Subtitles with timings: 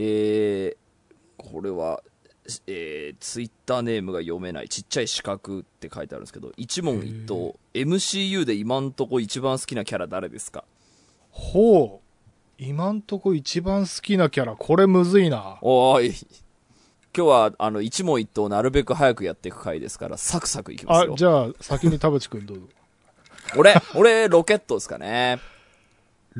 [0.00, 2.02] えー、これは、
[2.68, 10.64] えー、ツイッターネームが読めないちっちゃい四角って書いてあるんですけど、一問一答、MCU で今んとこ一番好きなキャラ誰ですか？
[11.32, 12.62] ほう。
[12.62, 15.58] 今んとこ一番好きなキャラ、これむずいな。
[15.62, 16.14] おーい。
[17.16, 21.14] 今日は、あの、一問一答なるべく早くやっていく回ですから、サクサクいきますよ、。
[21.14, 22.64] あじゃあ、先に田淵くんどうぞ。
[23.56, 25.40] 俺、俺、ロケットですかね。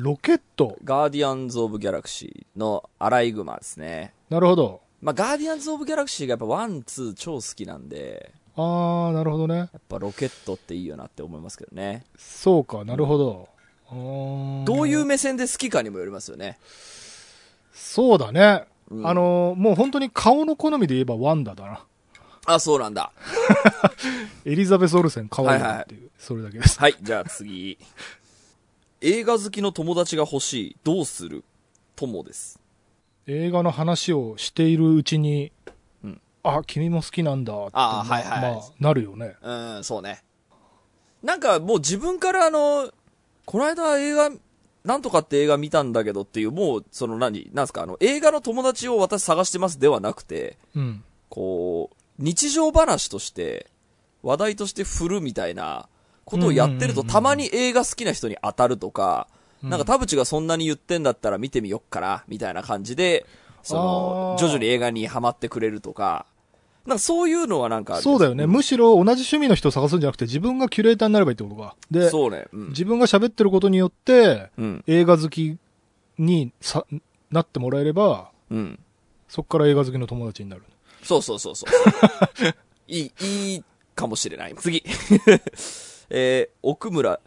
[0.01, 0.77] ロケット。
[0.85, 4.13] ガーディアンズ・オブ・ギャラクシーのアライグマですね。
[4.29, 4.79] なるほど。
[5.01, 9.55] まあ、ガーディアンズ・オブ・ギャラクシーがやっぱ one、two 超好きなんで、あー、なるほどね。
[9.57, 12.05] やっぱロケットっていいよなって思いますけどね。
[12.17, 13.49] そうか、なるほど。
[13.91, 16.59] うーんどういう目線で好きかにもよりますよね。
[17.73, 18.63] そうだね。
[18.91, 21.83] うんあのーもう本当に顔の好みで言えばワンダだな。
[22.45, 23.11] あ、そうなんだ。
[24.45, 26.79] エリザベス・オルセン可愛いなっていう、それだけです。
[26.79, 27.77] はい、じゃあ次。
[29.01, 30.77] 映画好きの友達が欲しい。
[30.83, 31.45] どうする？
[31.95, 32.59] 友です。
[33.27, 35.51] 映画の話をしているうちに、
[36.03, 39.35] うんあ、君も好きなんだって、あーはいはいはいまあ、なるよね。
[39.41, 40.23] うん、そうね。
[41.23, 42.91] なんかもう自分からあの、
[43.45, 44.31] この間映画、
[44.83, 51.03] なんとかって映画見たんだけどっていう、もう、その何、なんすか、あの、映画の友達を私探してますではなくて、うん。
[51.29, 53.67] こう、日常話として、
[54.23, 55.89] 話題として振るみたいな
[56.29, 63.25] ことをやってると、たまに映画好きな人に当たるとか、うんなんか田淵がそんなに言ってんだったら見てみよっかな、みたいな感じで、
[63.61, 66.25] その徐々に映画にハマってくれるとか、
[66.85, 68.47] なんかそういうのはなんかそうだよね。
[68.47, 71.75] むしろ同じ趣味の人を探すんじゃなくて、自分がキュレーターになればいいってことか。
[71.91, 72.45] で、そうね。
[72.53, 72.67] うん。
[72.69, 74.83] 自分が喋ってることによって、うん。
[74.87, 75.57] 映画好き
[76.17, 76.85] にさ
[77.31, 78.79] なってもらえれば、うん。
[79.27, 80.63] そこから映画好きの友達になる。
[81.03, 81.69] そうそうそうそう。
[82.87, 83.63] いい、いい
[83.93, 84.55] かもしれない。
[84.55, 84.83] 次。
[86.09, 87.19] えー、奥村。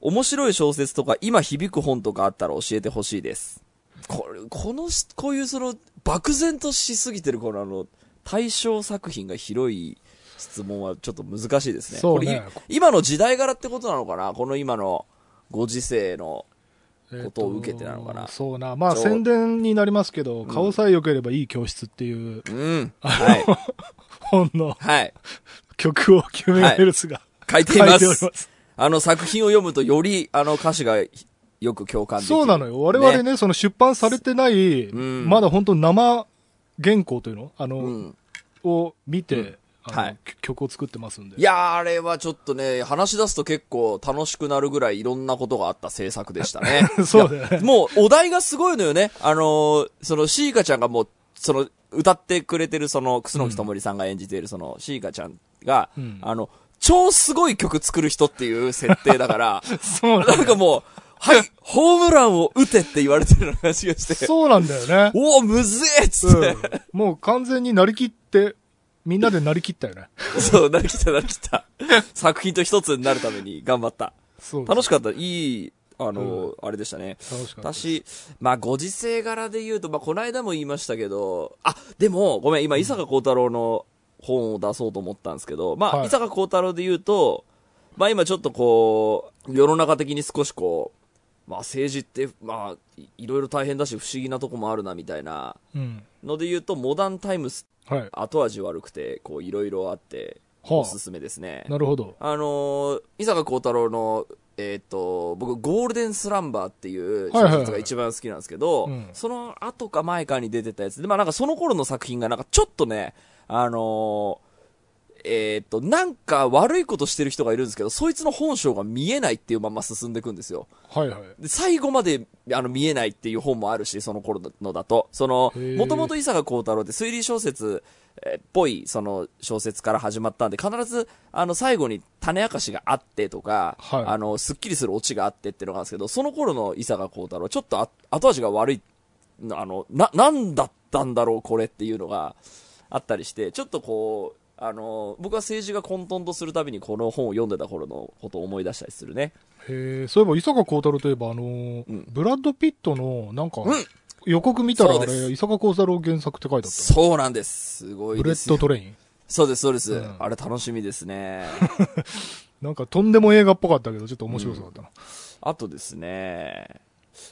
[0.00, 3.64] 面白い小説とか今響く本とかあったら教えてほしいです。
[4.06, 7.86] これ、このし、こういうその、漠然としすぎてるこのあの、
[8.22, 9.98] 対象作品が広い
[10.36, 11.98] 質問はちょっと難しいですね。
[11.98, 14.32] そうねこれい今の時代柄ってことなのかな？
[14.34, 15.06] この今の
[15.50, 16.46] ご時世の。
[17.10, 18.20] ことを受けてなのかな？
[18.20, 18.76] えーとそうな。
[18.76, 22.92] まあ宣伝になりますけど、顔さえ良ければいい教室っていううん。
[23.00, 23.44] はい。
[24.20, 25.14] 本のはい。
[25.78, 28.06] 曲をキュメヘルスが、書いています。
[28.06, 28.48] ます。
[28.76, 30.96] あの作品を読むとよりあの歌詞が
[31.60, 32.36] よく共感できる。
[32.36, 32.80] そうなのよ。
[32.80, 36.26] 我々ね、その出版されてない、うんまだ本当生
[36.82, 37.52] 原稿というの？
[37.56, 38.16] あの、うん。
[38.64, 41.36] を見て、あのはい曲を作ってますんで。
[41.36, 46.88] いやー、あれはちょっとね、話し出すと結構楽しくなるぐらいいろんなことがあった制作でしたね。
[47.06, 49.10] そうねもう、お題がすごいのよね。
[49.20, 60.82] あのーその、シーカちゃんがもう、その、歌ってくれてるその、楠木智りさんが演じているその、シーカちゃんが、うんあの、超すごい曲作る人っていう設定だから、 そうなんかもう、
[61.20, 65.12] はい、 ホームランを打てって言われてる話がして、そうなんだよね。
[65.18, 66.56] おお、むずえっつって、うん。
[66.92, 68.54] もう完全になりきって、
[69.04, 70.08] みんなでなりきったよね。
[70.38, 71.64] そう、なりきったなりきった。
[72.14, 74.12] 作品と一つになるために頑張った。
[74.38, 74.66] そう。
[74.66, 75.10] 楽しかった。
[75.10, 77.16] いい、あの、あれでしたね。
[77.30, 77.72] 楽しかった。
[77.72, 78.04] 私、
[78.40, 83.86] まあ、ご時世柄で言うと、まあ、この間も言いましたけど、あ、でも、ごめん、今、伊坂幸太郎の
[84.20, 87.44] 本を出そうと思ったんですけど、まあ、はい伊坂幸太郎で言うと、
[87.96, 90.92] まあ、今ちょっとこう、世の中的に少しこ
[91.46, 96.02] う、まあ、政治って、まあ、いいろいろ大変だし、不思議なとこもあるな、みたいなうん。
[96.22, 98.08] ので言うと、モダンタイムス、はい。
[98.12, 101.64] 後味悪くて、こう、いろいろあって、はあおすすめですね。
[101.68, 102.16] なるほど。
[102.20, 104.26] あのー、伊坂幸太郎の、
[104.58, 113.14] えっ、と、僕、ゴールデンスランバーっていう小説が一番好きなんですけど、その後か前かに出てたやつで、まあなんかその頃の作品がなんかちょっとね、
[113.48, 114.48] あのー
[115.24, 120.68] えっ、と、なんか悪いことしてる人がいるんですけど、そいつの本性が見えないっていうまま進んでいくんですよ。
[120.88, 121.20] はいはい。
[121.38, 125.08] で、最後まで、あの、見えないっていう本もあるし、その頃のだと。
[125.12, 127.82] そのもともと伊坂幸太郎って推理小説、
[128.24, 138.80] えーっぽい、その、小説から始まったんで、必ず、あの、最後に種明かしがあってとか、はいあの、すっきりするオチがあってっていうのがあるんですけど、その頃の伊坂幸太郎、ちょっとあ後味が悪い、
[139.52, 142.34] あの、な、なんだったんだろう、これっていうのが
[142.90, 149.32] あったりして、ちょっとこう、あの、僕は政治が混沌とするたびにこの本を読んでた頃のことを思い出したりするね。
[149.68, 153.74] へえ、そういえば、伊坂幸太郎といえば、あのーうんブラッド・ピットの、なんか、うん
[154.26, 156.82] 予告見たらあれ、伊坂幸太郎原作って書いてあった。
[156.82, 157.76] そうなんです。
[157.86, 158.96] すごいブレット・トレイン？
[159.28, 161.44] そうです、そうです、うんあれ楽しみですね。
[162.60, 164.88] なんか、とんでも映画っぽかったけど、ちょっと面白そうだったな。
[165.40, 166.80] あとですね、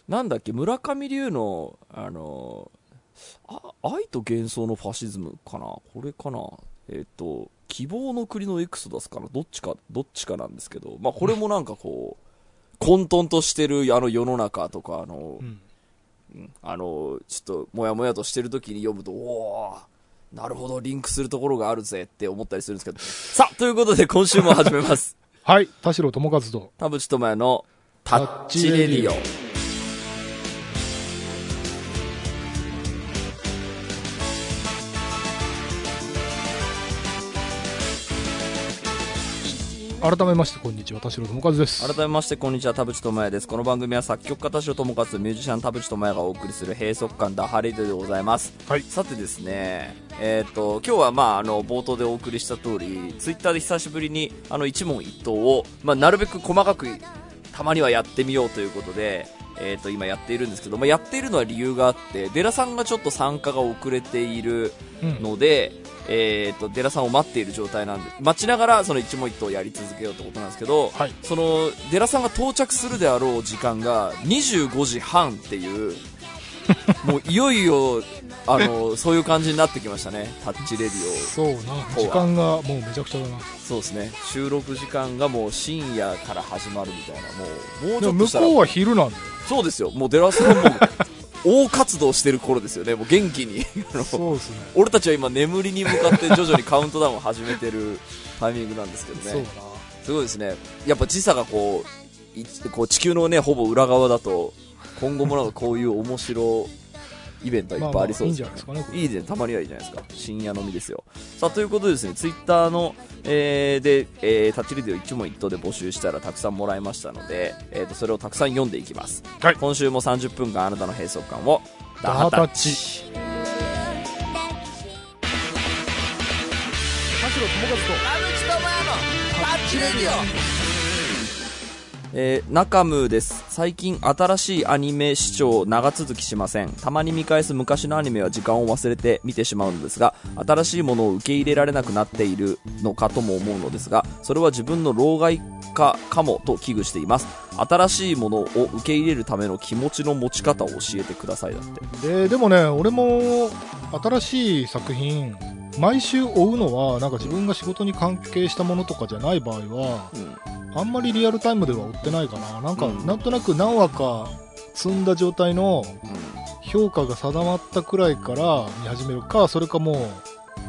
[0.08, 2.85] なんだっけ、村上龍の、あの、あ
[3.82, 5.64] 愛と幻想のファシズムかな？
[5.66, 6.40] これかな？
[6.88, 9.28] えっ、と、希望の国のエクソダスかな？
[9.32, 12.26] どっちか、どっちかなんですけど、まあこれもなんかこう、
[12.78, 15.60] 混沌としてるあの世の中とか、あのう、ん。
[16.34, 22.98] うんあの、ちょっと、もやもやとしてる時に読むと、おー、なるほど、リンクするところがあるぜって思ったりするんですけど。
[22.98, 25.16] さあ、ということで今週も始めます。
[25.42, 26.72] はい、田代智和と。
[26.76, 27.64] 田淵智也の
[28.04, 29.45] タッチレディオ。
[40.00, 41.86] 改めまして、こんにちは、田代智和です。
[41.86, 48.82] 改めましてこんにちは田淵智也ですこの番組は作曲家田代智和とミュージシャン田淵智也がお送りする閉塞感ダハレディでございますはい。
[48.82, 56.88] さてですねえっ、と今日はまああの冒頭でお送りした通りツイッターで久しぶりにあの一問一答をまあなるべく細かく
[57.52, 59.26] たまにはやってみようということで
[59.58, 64.72] えー、と今やっているんですけど、まあ、やっているのは理由があってデラさんがちょっと参加が遅れている
[65.02, 65.22] うん。
[66.08, 71.12] えー、とデラさんを待っている状態なんで待ちながらその一問一答をやり続けようってことなんですけど、はい。
[71.22, 75.94] そのデラさんが到着するであろう時間が25時半っていう
[77.04, 78.02] もういよいよ
[78.46, 83.36] あのそういう感じになってきましたねタッチレディそうな、時間がもうめちゃくちゃだな。
[83.36, 87.44] オそうですね収録時間がもう深夜から始まるみたいなも
[87.84, 89.22] うもうちでょっと向こうは昼なんだよ。
[89.48, 90.62] そうですよもうデラさんも
[91.46, 93.64] 大活動してる頃ですよねもう元気に
[94.04, 94.56] そうですね。
[94.74, 97.98] 俺たちは今眠りに向かって徐々にカウントダウンを始めてる
[98.40, 99.48] タイミングなんですけどねそうな。
[100.06, 100.54] すごいですね。
[100.86, 101.84] やっぱ時差がこ
[102.36, 104.54] う、いこう地球のね、ほぼ裏側だと、
[105.00, 106.68] 今後もなんかこういう面白
[107.46, 108.52] イベントはいっぱいありそうですよね。
[108.66, 109.22] まあまあいいんじゃないですかねいい。
[109.22, 110.02] たまにはいいじゃないですか。
[110.08, 111.04] 深夜飲みですよ。
[111.38, 119.22] さあ、ということでですね、ツイッターの、えーで、えータッチレディオ一問一答で募集したらたくさんもらいましたので、えーと、それをたくさん読んでいきます。
[119.40, 121.62] はい今週も30分間あなたの閉塞感を、
[122.02, 123.04] ダハタッチ。
[127.20, 127.66] 田代智
[130.50, 130.55] 和
[132.18, 133.44] えー、中ムです。
[133.50, 136.70] 最近新しいアニメ視聴長続きしません。
[136.70, 145.42] たまに見返す昔のアニメは時間を忘れて見てしまうのですが新しいものを受け入れられなくなっているのかとも思うのですがそれは自分の老害
[145.74, 147.26] 化かもと危惧しています。
[147.58, 152.08] 新しいものを受け入れるための気持ちの持ち方を教えてくださいだって。
[152.08, 153.50] ででもね俺も
[153.92, 155.36] 新しい作品
[155.78, 160.36] 毎週追うのはなんか自分が仕事に関係したものとかじゃない場合はうん。
[160.78, 162.60] あんまりリアルタイムでは追ってないかな。
[162.60, 163.06] なんか、うん。
[163.06, 164.28] なんとなく何話か
[164.74, 165.84] 積んだ状態の
[166.62, 169.96] 評価が定まったくらいから見始めるかそれかもう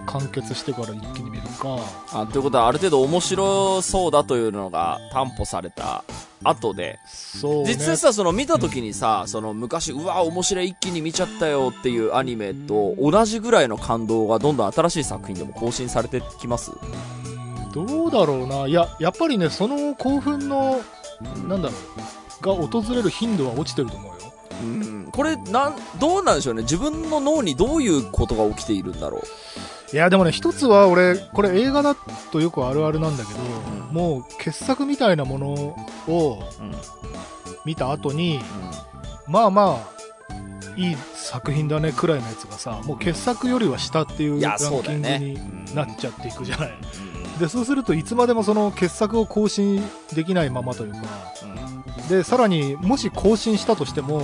[0.05, 1.77] 完結してから一気に見るか。
[2.13, 6.03] あということはある程度面白そうだというのが担保された
[6.43, 6.99] 後で。
[7.05, 7.73] そうね。
[7.73, 16.71] 実際さその見た時にさ、その昔うわ面白い一気に見ちゃったよっていうアニメと同じぐらいの感動がどんどん新しい作品でも更新されてきます？
[16.71, 18.67] うんどうだろうな。
[18.67, 20.81] いややっぱりねその興奮の
[21.47, 21.75] なんだろ
[22.41, 24.33] うが訪れる頻度は落ちてると思うよ。
[24.61, 25.09] うん。
[25.11, 26.63] これなんどうなんでしょうね。
[26.63, 29.21] 自分の脳にどういうことが起きているんだろ
[29.93, 31.95] いやでもね一つは俺これ映画だ
[32.31, 33.95] とよくあるあるなんだけど、ん。
[33.95, 35.47] もう傑作みたいなもの
[36.07, 36.71] をう、うん。
[37.65, 38.39] 見た後に
[39.27, 39.97] まあまあ
[40.77, 46.69] いい作品だねくらいのやつがさもう傑作よりは下っていうランキングになっちゃっていくじゃない、
[47.11, 49.81] うんでそうするといつまでもその傑作を更新
[50.13, 50.99] できないままというか
[52.09, 54.21] でさらにもし更新したとしても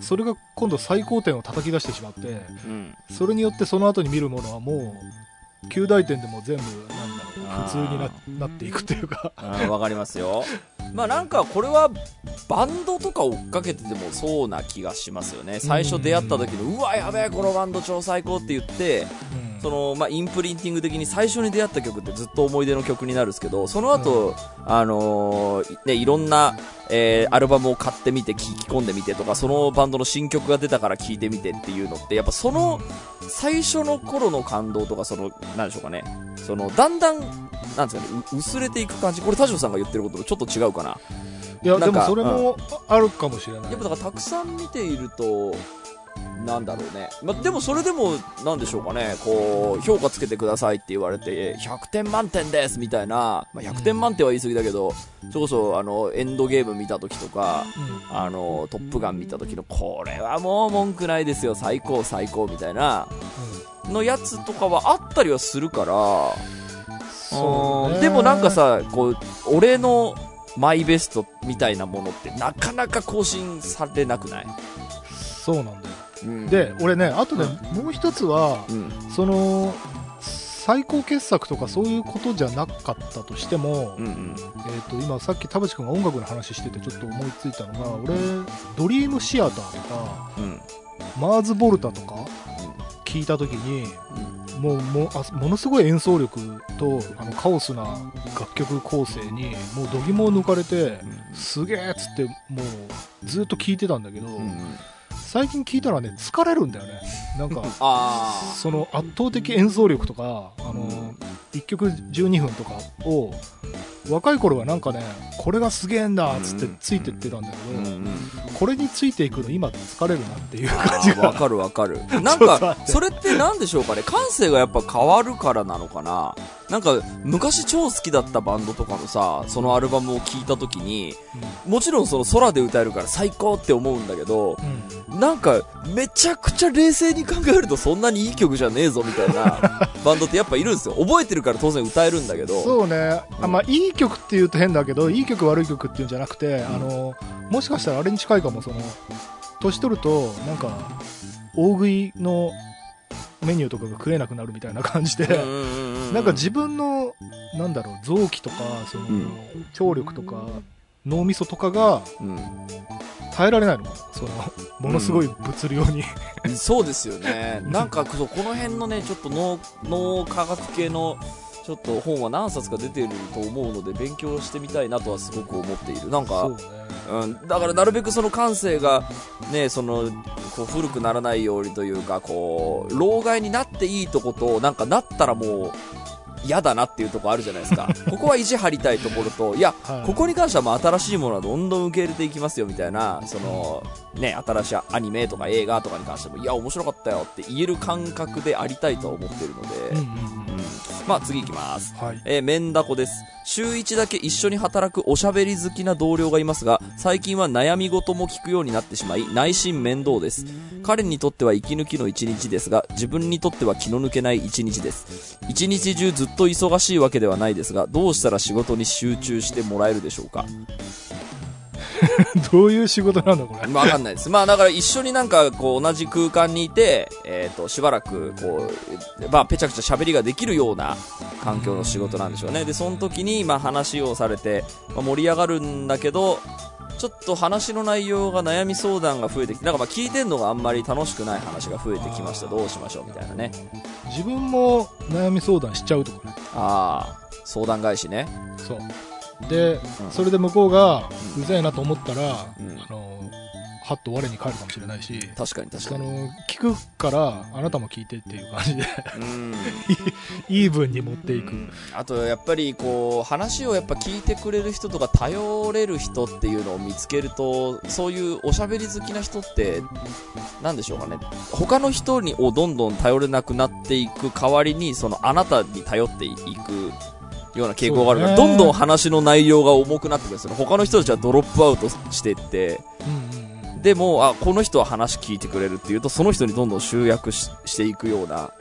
[0.00, 2.34] それが今度最高点を叩き出してしまってうん。
[2.34, 4.94] うんそれによってその後に見るものはも
[5.62, 7.98] う9大点でも全部なんだろう普通に
[8.38, 9.32] ななっていくというか。
[9.68, 10.44] わかりますよ。
[10.94, 11.90] まあなんかこれは
[12.48, 15.60] バンドとか追っかけててもそうな気がしますよね。
[15.60, 19.06] 最初出会った時のうわやべえこのバンド超最高って言って
[19.60, 26.56] その、まあ、インプリンティング的に最初に出会った曲ってずっと思い出の曲になるんですけど、その後、あのーね、いろんな、
[26.88, 32.80] えーアルバムを買ってみて、聴き込んでみてとか、そのバンドの新曲が出たから聴いてみてっていうのって、やっぱその、
[33.28, 36.02] 最初の頃の感動とか、その、なんでしょうかね、
[36.36, 37.20] その、だんだん、
[37.76, 39.20] なんですかね、う薄れていく感じ。
[39.20, 40.98] これ、田代さんが言ってることとちょっと違うかな。
[41.62, 42.56] いやなんかでもそれも
[42.88, 45.54] あるかもしれないやっぱだからたくさん見ていると、
[46.44, 47.10] なんだろうね。
[47.22, 48.12] まあ、でもそれでも、
[48.44, 54.92] なんでしょうかね、こう、評価つけてくださいって言われて、100点満点ですみたいな、まあ、100点満点は言い過ぎだけど、
[55.30, 57.64] それこそ、あの、エンドゲーム見た時とか、
[58.10, 58.16] うん。
[58.16, 63.06] あの、トップガン見た時の、これはもう文句ないですよ、最高最高みたいな、
[63.88, 66.34] のやつとかはあったりはするから、
[67.10, 70.14] そうでもなんかさ、こう、俺の
[70.56, 74.46] マイベストみたいなものってなかなか更新されなくない、
[75.44, 75.89] そうなんだ
[76.48, 79.74] で俺ねあとねもう一つはうん、その
[80.70, 84.36] 最高傑作とかそういうことじゃなかったとしても、うんうん。
[84.36, 88.14] えっ、と、今さっき田淵君が音楽の話しててちょっと思いついたのが、俺、
[88.76, 90.60] ドリームシアターとか、うん。
[91.18, 92.14] マーズボルタとか
[93.06, 93.86] 聞いた時に、
[94.60, 97.98] もうもあものすごい演奏力とあのカオスな
[98.38, 101.00] 楽曲構成にもう度肝を抜かれて
[101.32, 102.62] すげえっつっても
[103.22, 104.34] うずっと聴いてたんだけど、うん。
[104.34, 104.78] うん。
[105.32, 107.00] 最近聞いたらね疲れるんだよね。
[107.38, 111.14] なんか あその圧倒的演奏力とかあの
[111.52, 112.72] 1曲12分とか
[113.04, 113.32] を
[114.10, 115.04] 若い頃はなんかね
[115.38, 118.08] これがすげえんだっつってついてってたんだけど、うん。
[118.58, 121.22] これについていくの今疲れるなっていうあ感じが。
[121.22, 122.00] ーわかるわかる。
[122.20, 124.02] なんかそれってなんでしょうかね？
[124.02, 126.34] 感性がやっぱ変わるからなのかな？
[126.70, 131.16] なんか、昔超好きだったバンドとかのさ、そのアルバムを聴いた時に、
[131.66, 135.60] もちろんその空で歌えるから最高って思うんだけど、うんなんか、
[135.94, 140.94] めちゃくちゃ冷静に考えるとそんなにいい曲じゃねえぞみたいな バンドってやっぱいるんですよ。
[140.94, 142.62] 覚えてるから当然歌えるんだけど。
[142.64, 147.14] そうね、あまあ、いい曲っていうと変だけどいい曲悪い曲っていうんじゃなくて、あの
[147.50, 148.76] もしかしたらあれに近いかもその
[149.60, 150.68] 年取るとなんか
[151.54, 152.52] 大食いの
[153.44, 155.26] メニューとかが食えなくなるみたいな感じで、
[156.14, 157.14] なんか自分の
[157.58, 158.56] なんだろう臓器とか
[158.90, 159.30] その、うん
[159.74, 160.46] 聴力とか
[161.06, 162.38] 脳みそとかがうん。
[163.32, 163.84] 耐えられないの。
[163.84, 164.30] かなその
[164.80, 166.04] ものすごい物量に、
[166.56, 167.62] そうですよね。
[167.64, 171.16] なんかこの辺のね、ちょっと脳、脳科学系の、
[171.64, 176.08] ちょっと本は何冊か出てると思うので、勉強してみたいなとはすごく思っている。
[176.08, 176.58] なんかそう、ね。
[177.10, 179.08] うん、だからなるべくその感性が、
[179.52, 180.10] ね、その、
[180.56, 185.72] こう古くならないようにというか、こう、老害になっていいとこと、なんかなったらもう、
[186.44, 187.88] 嫌だなっていうとこあるじゃないですか。
[188.10, 193.82] ここは意地張りたいところと、いや、はいここに関してはもう新しいものはどんどん受け入れていきますよみたいな、その、
[194.14, 200.50] ね、新しいアニメとか映画とかに関しても、いや、面白かったよって言える感覚でありたいとは思ってるので、うん
[201.06, 201.94] まあ次行きます。
[202.00, 203.24] うんはいえー、メンダコです。
[203.44, 210.44] 週一だけ一緒に働くおしゃべり好きな同僚がいますが、最近は悩み事も聞くようになってしまい、内心面倒です。
[210.84, 215.38] 彼にとっては息抜きの一日ですが、自分にとっては気の抜けない一日です。
[215.48, 220.44] 一日中ずっと忙しいわけではないですが、どうしたら仕事に集中してもらえるでしょうか？
[222.50, 223.72] どういう仕事なんだこれ？
[223.72, 224.30] わかんないです。
[224.30, 228.70] まあだから一緒になんかこう同じ空間にいて、えっ、と、しばらくこ
[229.20, 230.96] う、まあぺちゃくちゃ喋りができるような
[231.42, 232.64] 環境の仕事なんでしょうね。
[232.64, 236.38] で、その時にまあ話をされて、まあ、盛り上がるんだけど、
[237.00, 242.46] ちょっと話の内容が悩み相談が増えてきて、なんかまあ聞いてんのがあんまり楽しくない話が増えてきました。
[242.46, 243.50] どうしましょうみたいなね。
[244.10, 248.28] 自分も悩み相談しちゃうとかねああ、相談返しね。
[248.58, 248.78] そう
[249.48, 252.22] で、うんそれで向こうがうざいなと思ったら、
[252.60, 253.09] うんあの
[253.90, 256.06] はっと我に返るかもしれないし確かに確かに。
[256.06, 258.84] あの聞くからあなたも聞いてっていう感じで。
[259.16, 259.54] うん。
[260.48, 261.72] イーブンに持っていく、うん。
[261.92, 269.82] あとやっぱりこう話をやっぱ聞いてくれる人とか頼れる人っていうのを見つけるとそういうおしゃべり好きな人って
[270.62, 271.16] なんでしょうかね。
[271.50, 276.92] 他の人にをどんどん頼れなくなっていく代わりにそのあなたに頼っていく
[277.58, 282.80] ような傾向があるから、どんどん話の内容が重くなってくるんですよ他の人たちはドロップアウトしていって。
[283.34, 283.39] うん
[283.82, 288.52] でもあこの人は話聞いてくれるっていうとその人にどんどん集約ししていくような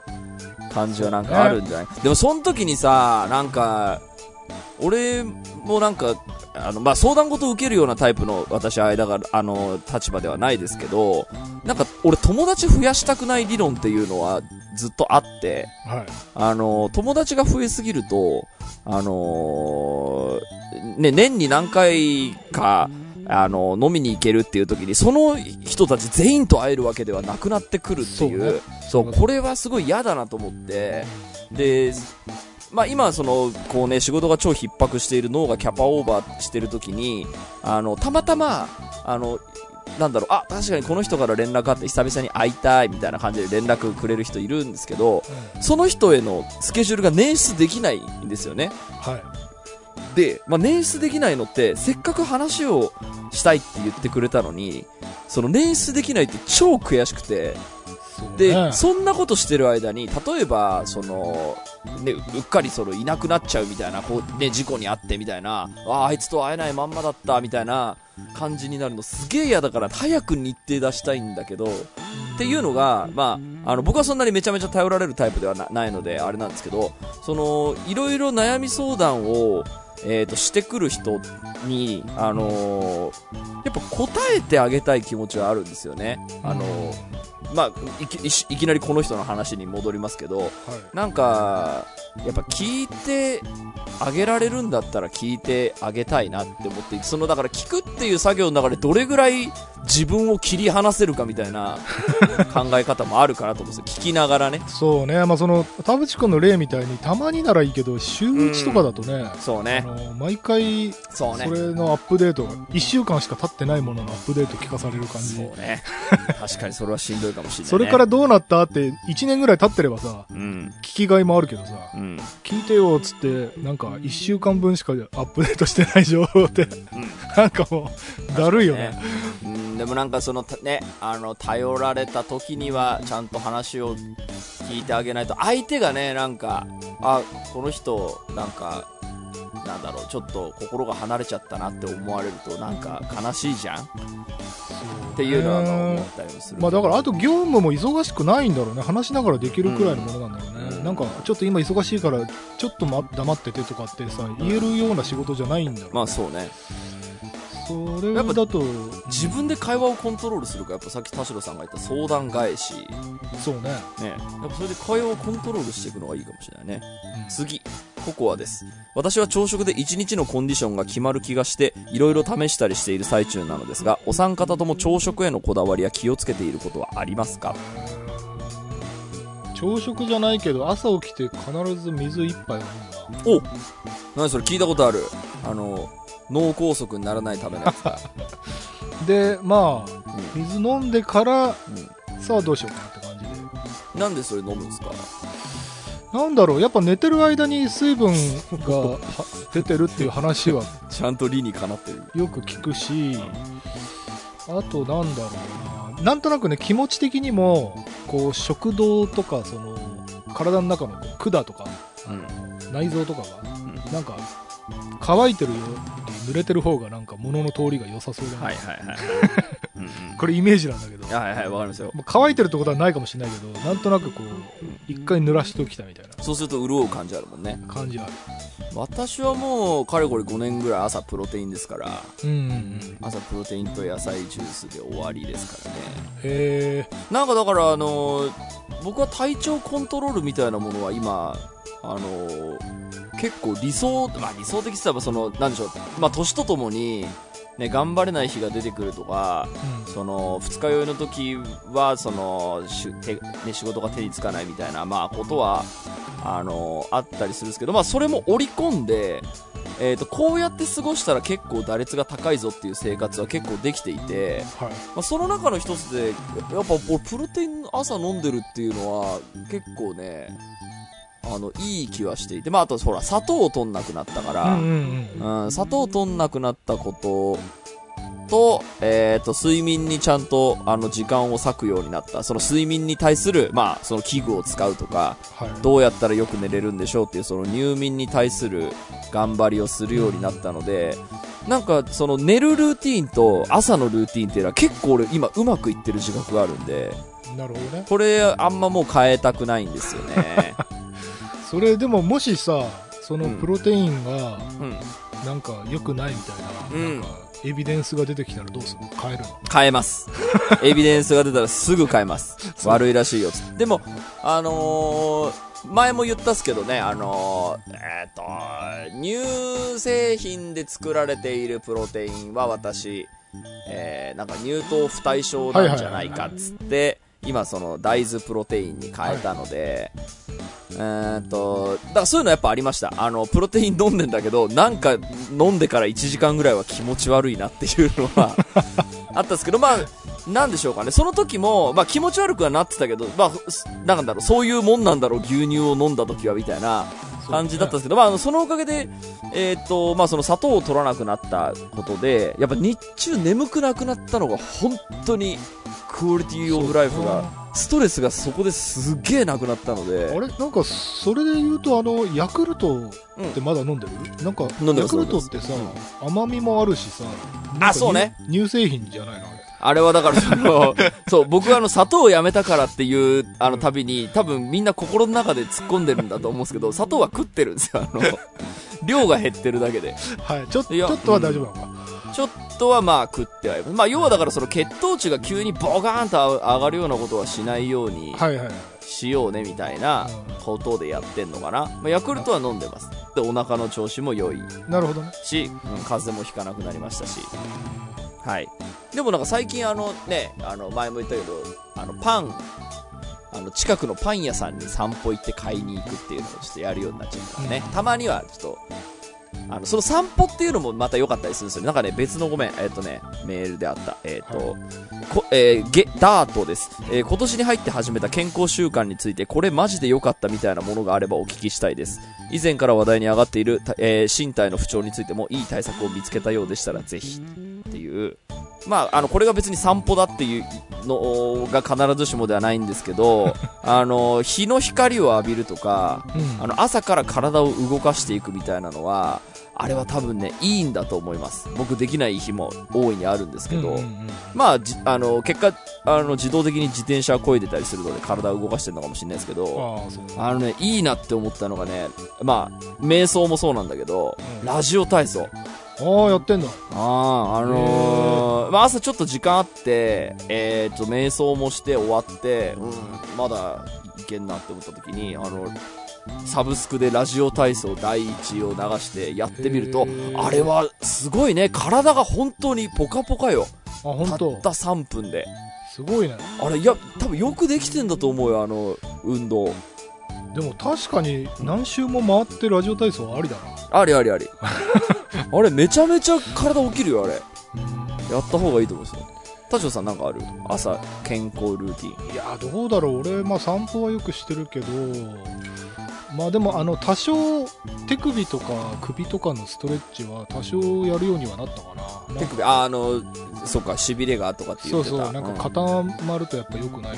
[0.72, 4.02] 感じはなんかあるんじゃない、でもその時にさなんか
[4.80, 6.16] 俺もなんか
[6.54, 11.28] あの、まあ、相談事を受けるようなタイプの私間があの立場ではないですけど
[11.64, 14.42] なんか俺友達増やしたくない理論っていうのは
[14.76, 16.06] ずっとあってはい。
[16.36, 18.48] あの友達が増えすぎると
[18.86, 20.40] あの
[20.98, 22.90] ね年に何回か
[23.32, 28.60] あの、飲みに行けるっていう時に、その人たち全員と会えるわけではなくなってくるっていう、
[28.90, 31.06] そうこれはすごい嫌だなと思って、
[31.52, 31.94] で、
[32.72, 37.28] まあ今その、こうね、仕事が超逼迫している脳がキャパオーバーしてる時に、
[37.62, 38.68] あの、たまたま、
[39.06, 39.40] あの、
[40.00, 45.22] なんだろう、あ、確かにこの人から連絡あって久々に会いたいみたいな感じで連絡くれる人いるんですけど、
[45.62, 48.72] その人へのスケジュールが捻出できないんですよね。
[49.02, 49.49] はい
[50.16, 52.94] で、まあ、捻出できないのって、せっかく話を
[53.32, 54.86] したいって言ってくれたのに、
[55.28, 57.56] その捻出できないって超悔しくて、
[58.38, 58.72] で、ね。
[58.72, 61.58] そんなことしてる間に、例えば、その、
[62.04, 67.98] ね、うっかりそのいなくなっちゃうみたいな、こう、ね、事故に遭ってみたいな、ああ、あいつと会えないまんまだった、みたいな
[68.34, 79.64] 感じになるのすげえ嫌だから、早く日程出したいんだけど、っていうのが、まあ、あの、僕はそんなにめちゃめちゃ頼られるタイプではなないので、あれなんですけど、その、いろいろ悩み相談を
[80.06, 81.20] えっ、と、してくる人
[81.66, 86.26] に、あのーやっぱ答えてあげたい気持ちはあるんですよね。
[86.44, 90.50] あのーまあ、いきいきなりこの人の話に戻りますけど、はい
[90.94, 91.86] なんか、
[92.26, 93.42] やっぱ聞いて
[94.00, 99.52] あげられるんだったら聞いてあげたいなって思って、そのだから聞くっていう作業の中でどれぐらい
[99.90, 101.80] 自分を切り離せるかみたいな
[102.54, 104.02] 考え方もあるかなと思うんですよ。
[104.02, 104.62] 聞きながらね。
[104.68, 109.84] そうね、まあ、その田淵君の例みたいにたまにならいいけど週1とかだとね、あそうね。
[109.86, 111.36] の毎回そ。
[111.40, 115.82] れのアップデートが1週間しか経ってないもののアップデート聞かされる感じ、そうね。
[116.40, 117.70] 確かにそれはしんどいかもしれない、ね。
[117.70, 120.74] それからどうなったって1年ぐらい経ってればさうん。
[120.82, 122.20] 聞きがいもあるけどさうん。
[122.44, 126.68] 聞いてよっつってなんか1週間分しかアップデートしてない情報って
[127.36, 127.92] なんかも
[128.34, 128.92] うだるいよね
[129.44, 136.68] うん、でもなんかそのたね、あの、頼られた時には、ちゃんと話を聞いてあげないと、相手がね、なんか、
[137.02, 137.22] あ、
[137.54, 138.86] この人、なんか、
[139.66, 143.84] なんだろう、ちょっと心が離れちゃったなって思われると、なんか悲しいじゃん？
[143.84, 146.62] っていうのはまあ思ったりもする。
[146.62, 148.82] まあだからあと業務も忙しくないんだろうね。
[148.82, 150.84] 話しながらできるくらいのものなんだろうね、うん。
[150.84, 156.50] なんかちょっと今忙しいからちょっと、ま、黙っててとかってさ言えるような仕事じゃないんだろう、まあそうね。
[157.70, 158.64] それやっぱだと
[159.06, 162.74] 自分で会話をコントロールするか、やっぱさっき田代さんが言った相談返し、
[163.40, 163.70] そうね、
[164.02, 164.16] ね、や
[164.48, 166.82] っぱそれで会話をコントロールしていくのがいいかもしれないね。
[167.30, 167.62] 次、
[168.04, 168.66] ココアです。
[168.96, 177.56] 私は朝食で1日のコンディションが決まる気がして、いろいろ試したりしている最中なのですが、お三方とも朝食へのこだわりや気をつけていることはありますか？
[179.54, 182.64] 朝食じゃないけど朝起きて必ず水一杯は
[183.26, 183.42] 飲むな。
[184.16, 184.44] お何それ？
[184.44, 185.04] 聞いたことある。
[185.46, 185.90] あの、
[186.30, 188.00] 脳梗塞にならないためのやつだ。
[189.08, 191.56] でまあう水飲んでからん。
[192.22, 193.34] さあどうしようかなって感
[193.94, 194.00] じ。
[194.00, 194.92] なんでそれ飲むんですか？
[196.12, 198.14] なんだろうやっぱ寝てる間に水分
[198.68, 198.98] がは
[199.54, 202.04] 出てるっていう話はちゃんと理にかなってる。
[202.16, 203.18] よく聞くし
[204.48, 205.30] あとなんだろ
[205.92, 209.78] うななんとなくね気持ち的にもこう食道とかその
[210.34, 211.66] 体の中のこう管とか
[212.08, 212.74] うん。
[212.74, 214.16] 内臓とかがうんなんか
[215.00, 215.58] 乾いてるよ
[215.98, 215.99] り
[216.30, 218.98] 濡れてる方がなんか物の通りが良さそうだな、はいはいはい。
[219.78, 220.18] うんうん。
[220.18, 221.92] これイメージなんだけどはいはい、わかりますよ。
[221.96, 224.28] まあ乾いてるってことはないかもしれないけどなんとなくこう
[224.88, 227.60] 一回濡らしておきたみたいなそうすると潤う感じあるもんね。
[227.68, 228.12] 感じある
[228.76, 231.90] 私はもう、かれこれ5年ぐらい朝プロテインですから、
[232.24, 235.82] うんうんうん朝プロテインと野菜ジュースで終わりですからね。
[236.24, 241.36] へえなんかだから、あのー僕は体調コントロールみたいなものは今、
[241.84, 242.90] あのー
[243.20, 247.06] 結構理想、まあ理想的って言ったらその、なんでしょう、まあ年とともに、
[247.58, 249.48] ね、頑張れない日が出てくるとか、
[249.94, 251.36] その、二日酔いの時
[251.74, 253.16] は、その、しゅ手
[253.46, 255.66] ね、仕事が手につかないみたいな、まあことは、
[256.24, 259.22] あのあったりするんですけど、まあそれも織り込んで、
[259.82, 264.70] えっ、と、こうやって過ごしたら結構打率が高いぞっていう生活は結構できていて、はい。
[264.70, 266.10] まあ、その中の一つで、
[266.54, 270.30] やっぱ俺プロテイン朝飲んでるっていうのは結構ね、
[271.34, 277.40] あの、いい気はしていて、まああとほら、砂糖を取んなくなったから、うんうんうんうん、砂糖を取んなくなったこと
[278.30, 282.24] と、えっ、と、睡眠にちゃんと、あの、時間を割くようになった。
[282.24, 288.72] その睡眠に対する、まあ、その器具を使うとか、はいどうやったらよく寝れるんでしょうっていう、その入眠に対する
[289.12, 290.96] 頑張りをするようになったので、
[291.48, 296.94] なんか、その寝るルーティーンと朝のルーティーンっていうのは結構俺今うまくいってる自覚があるんで、
[297.38, 300.56] なるほどねこれあんまもう変えたくないんですよね。
[301.50, 302.64] それでももしさ
[303.02, 304.76] そのうんプロテインがうん。
[305.26, 306.36] なんか良くないみたい
[306.72, 308.82] な,、うんなんかエビデンスが出てきたらどうする？
[308.82, 310.08] の変えるの変えます。
[310.64, 312.38] エビデンスが出たらすぐ変えます。
[312.66, 313.30] 悪いらしいよ。
[313.58, 313.82] でも、
[314.24, 318.24] あのー前も言ったっすけどね、あのーえっ、と、
[319.02, 323.06] 乳製品で作られているプロテインは私、
[323.70, 329.92] えー、なんか乳糖不対症なんじゃないかっつって、今その大豆プロテインに変えたので、
[330.72, 332.94] えーっと、だからそういうのやっぱありました。
[332.98, 334.98] あの、プロテイン飲んでんだけど、なんか
[335.32, 338.36] 飲んでから1時間ぐらいは気持ち悪いなっていうのは
[339.16, 339.78] あったんですけど、まあ、
[340.30, 340.92] なんでしょうかね。
[340.92, 346.86] その時も、まあ気持ち悪くはなってたけど、まあ、すなんだろう、そういうもんなんだろう、牛乳を飲んだ時はみたいな
[347.30, 348.90] 感じだったんですけど、まああの、そのおかげで、
[349.34, 355.40] えーっと、まあその砂糖を取らなくなったことで、やっぱ日中眠くなくなったのが本当に
[355.88, 357.24] クオリティオブライフが、
[357.60, 360.28] ストレスがそこですっげえなくなったので、あれ？
[360.28, 362.90] なんかそれで言うとあのヤクルトっ
[363.34, 363.94] てまだ飲んでる、
[364.24, 365.54] なんか飲んでますヤクルトってさ、
[366.02, 367.04] 甘みもあるしさ
[367.54, 369.28] なんかそうね乳乳製品じゃないの？
[369.28, 370.74] あれあれはだからその、
[371.10, 378.02] そう、僕はあの砂糖をやめたからっていう、あの旅に、多分みんな心の中で突っ込んでるんだと思うんですけど、砂糖は食ってるんですよ、あの。
[378.88, 379.96] 量が減ってるだけで。
[380.24, 380.48] はい。
[380.50, 381.89] ちょっと、ちょっとは大丈夫なのか。
[382.20, 383.72] ちょっとはまあ食ってはいます。
[383.72, 388.14] まあ要はだからその血糖値が急にボカーンと上がるようなことはしないように。
[388.82, 390.06] しようねみたいな
[390.44, 391.62] ことでやってんのかな。
[391.62, 392.90] まあヤクルトは飲んでます。
[393.16, 395.14] で、お腹の調子も良いなるほどね。
[395.24, 397.22] し、うん、風邪もひかなくなりましたし。
[398.26, 398.50] はい。
[398.94, 401.42] でもなんか最近あのね、あの前も言ったけど、
[401.78, 402.36] あのパン、
[403.32, 407.64] あの近くのパン屋さんに散歩行って買いに行くっていうのをちょっとやるようになっちゃったからね。
[407.74, 408.59] たまにはちょっと、
[409.50, 411.66] あの、その散歩っていうのもまた良かったりするんですよ。
[411.66, 413.98] なんかね、別のごめん、えっ、とね、メールであった。
[414.04, 414.58] えっ、と、
[415.14, 422.00] こえーゲ、ダートです、えー今年に入って始めた健康習慣について、これマジで良かったみたいなものがあればお聞きしたいです。
[422.32, 427.22] 以前から話題に上がっている、たえー身体の不調についてもいい対策を見つけたようでしたらぜひ。
[427.68, 428.18] っていう。
[428.68, 430.44] まあ、あの、これが別に散歩だっていう
[430.86, 433.34] のが必ずしもではないんですけど、
[433.64, 436.44] あの、日の光を浴びるとか、うん。
[436.44, 439.22] あの、朝から体を動かしていくみたいなのは、
[439.62, 441.50] あれは多分ね、いいんだと思います。
[441.58, 449.84] 僕できない日も大いにあるんですけど、うんうんうんまあ、じあの、結果、あの、自動的に自転車を漕いでたりするので体を動かしてるのかもしれないですけど、
[450.18, 451.90] あのね、いいなって思ったのがね、
[452.24, 455.28] まあ、瞑想もそうなんだけど、うんラジオ体操。
[455.82, 456.48] ああ、やってんだ。
[456.74, 462.74] ああ、あのーまあ、朝ちょっと時間あって、えー、と、瞑想もして終わって、うん、
[463.18, 463.66] まだ
[463.98, 465.48] いけんなって思った時に、あの、
[466.26, 473.48] サブスクでラジオ体操第一を流してやってみるとあれはすごいね、体が本当にポカポカよ。
[473.84, 475.26] たった3分で。
[475.74, 476.18] すごいね。
[476.42, 479.54] あれ、いや、多分よくできてんだと思うよ、あの、運動。
[480.36, 483.36] でも確かに何周も回ってラジオ体操はありだ
[483.72, 484.28] ありありあり。
[485.32, 487.14] あれ、めちゃめちゃ体起きるよ、あれ。
[488.10, 488.16] な。
[488.16, 489.08] やった方がいいと思うんですよ。
[489.50, 490.22] 田代さんなんかある？
[490.48, 492.14] 朝、健康ルーティン。
[492.14, 493.00] いや、どうだろう。
[493.00, 494.68] 俺、まあ散歩はよくしてるけど、
[496.16, 497.46] まあでも、あの、多少
[497.88, 498.46] 手首とか
[498.82, 502.20] 首とかのストレッチは多少やるようにはなったかな。
[502.20, 503.02] 手首、あ、あの、
[503.46, 504.98] そうか、痺れがとかって言ってた。
[504.98, 506.98] そうそう、なんか固まるとやっぱ良くない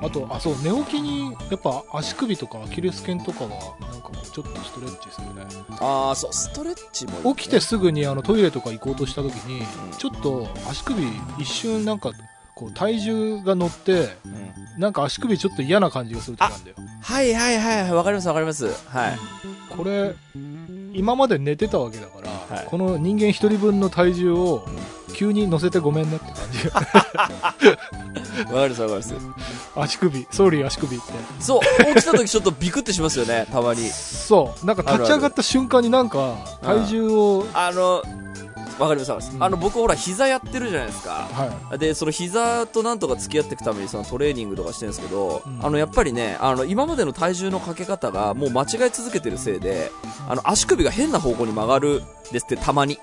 [0.00, 0.06] ら。
[0.06, 5.46] あと、あ、そう、寝起きに、やっぱ足首とかアキレス腱とかは、なんかちょっとストレッチするね。
[5.80, 7.34] ああ、そう、ストレッチもね。
[7.36, 9.66] 起きてすぐにあのトイレとか行こうとした時に、ん
[9.96, 11.02] ちょっと足首
[11.38, 12.10] 一瞬なんか、
[12.54, 16.76] こう体重が乗って、うんなんか足首ちょっと嫌な感じがする時なんだよ。
[17.00, 18.66] はいはいはいはい、わかりますわかります。
[18.88, 19.18] はい。
[19.70, 20.14] これ、
[20.92, 24.66] 今まで寝てたわけだから、はいこの人間一人分の体重を
[25.14, 26.68] 急に乗せてごめんねって感じ。
[28.52, 29.14] わかりますわかります。
[29.76, 31.06] 足首、ソーリー足首って。
[31.38, 31.60] そう、
[31.94, 33.88] 起きた時ちょっとビクってしますよね、たまに。
[33.88, 38.02] そう、なんか立ち上がった瞬間になんか体重を、あの、
[38.78, 39.34] わかります。
[39.34, 41.28] うんあの、僕ほら、膝やってるじゃないですか。
[41.32, 49.90] はで、その膝となんとか付き合っていくためにそのトレーニングとかしてるんですけど、うんあの、やっぱりね、あの、今までの体重のかけ方がもう間違い続けてるせいで、
[50.28, 52.98] あの、足首が変な方向に曲がるですって、たまに。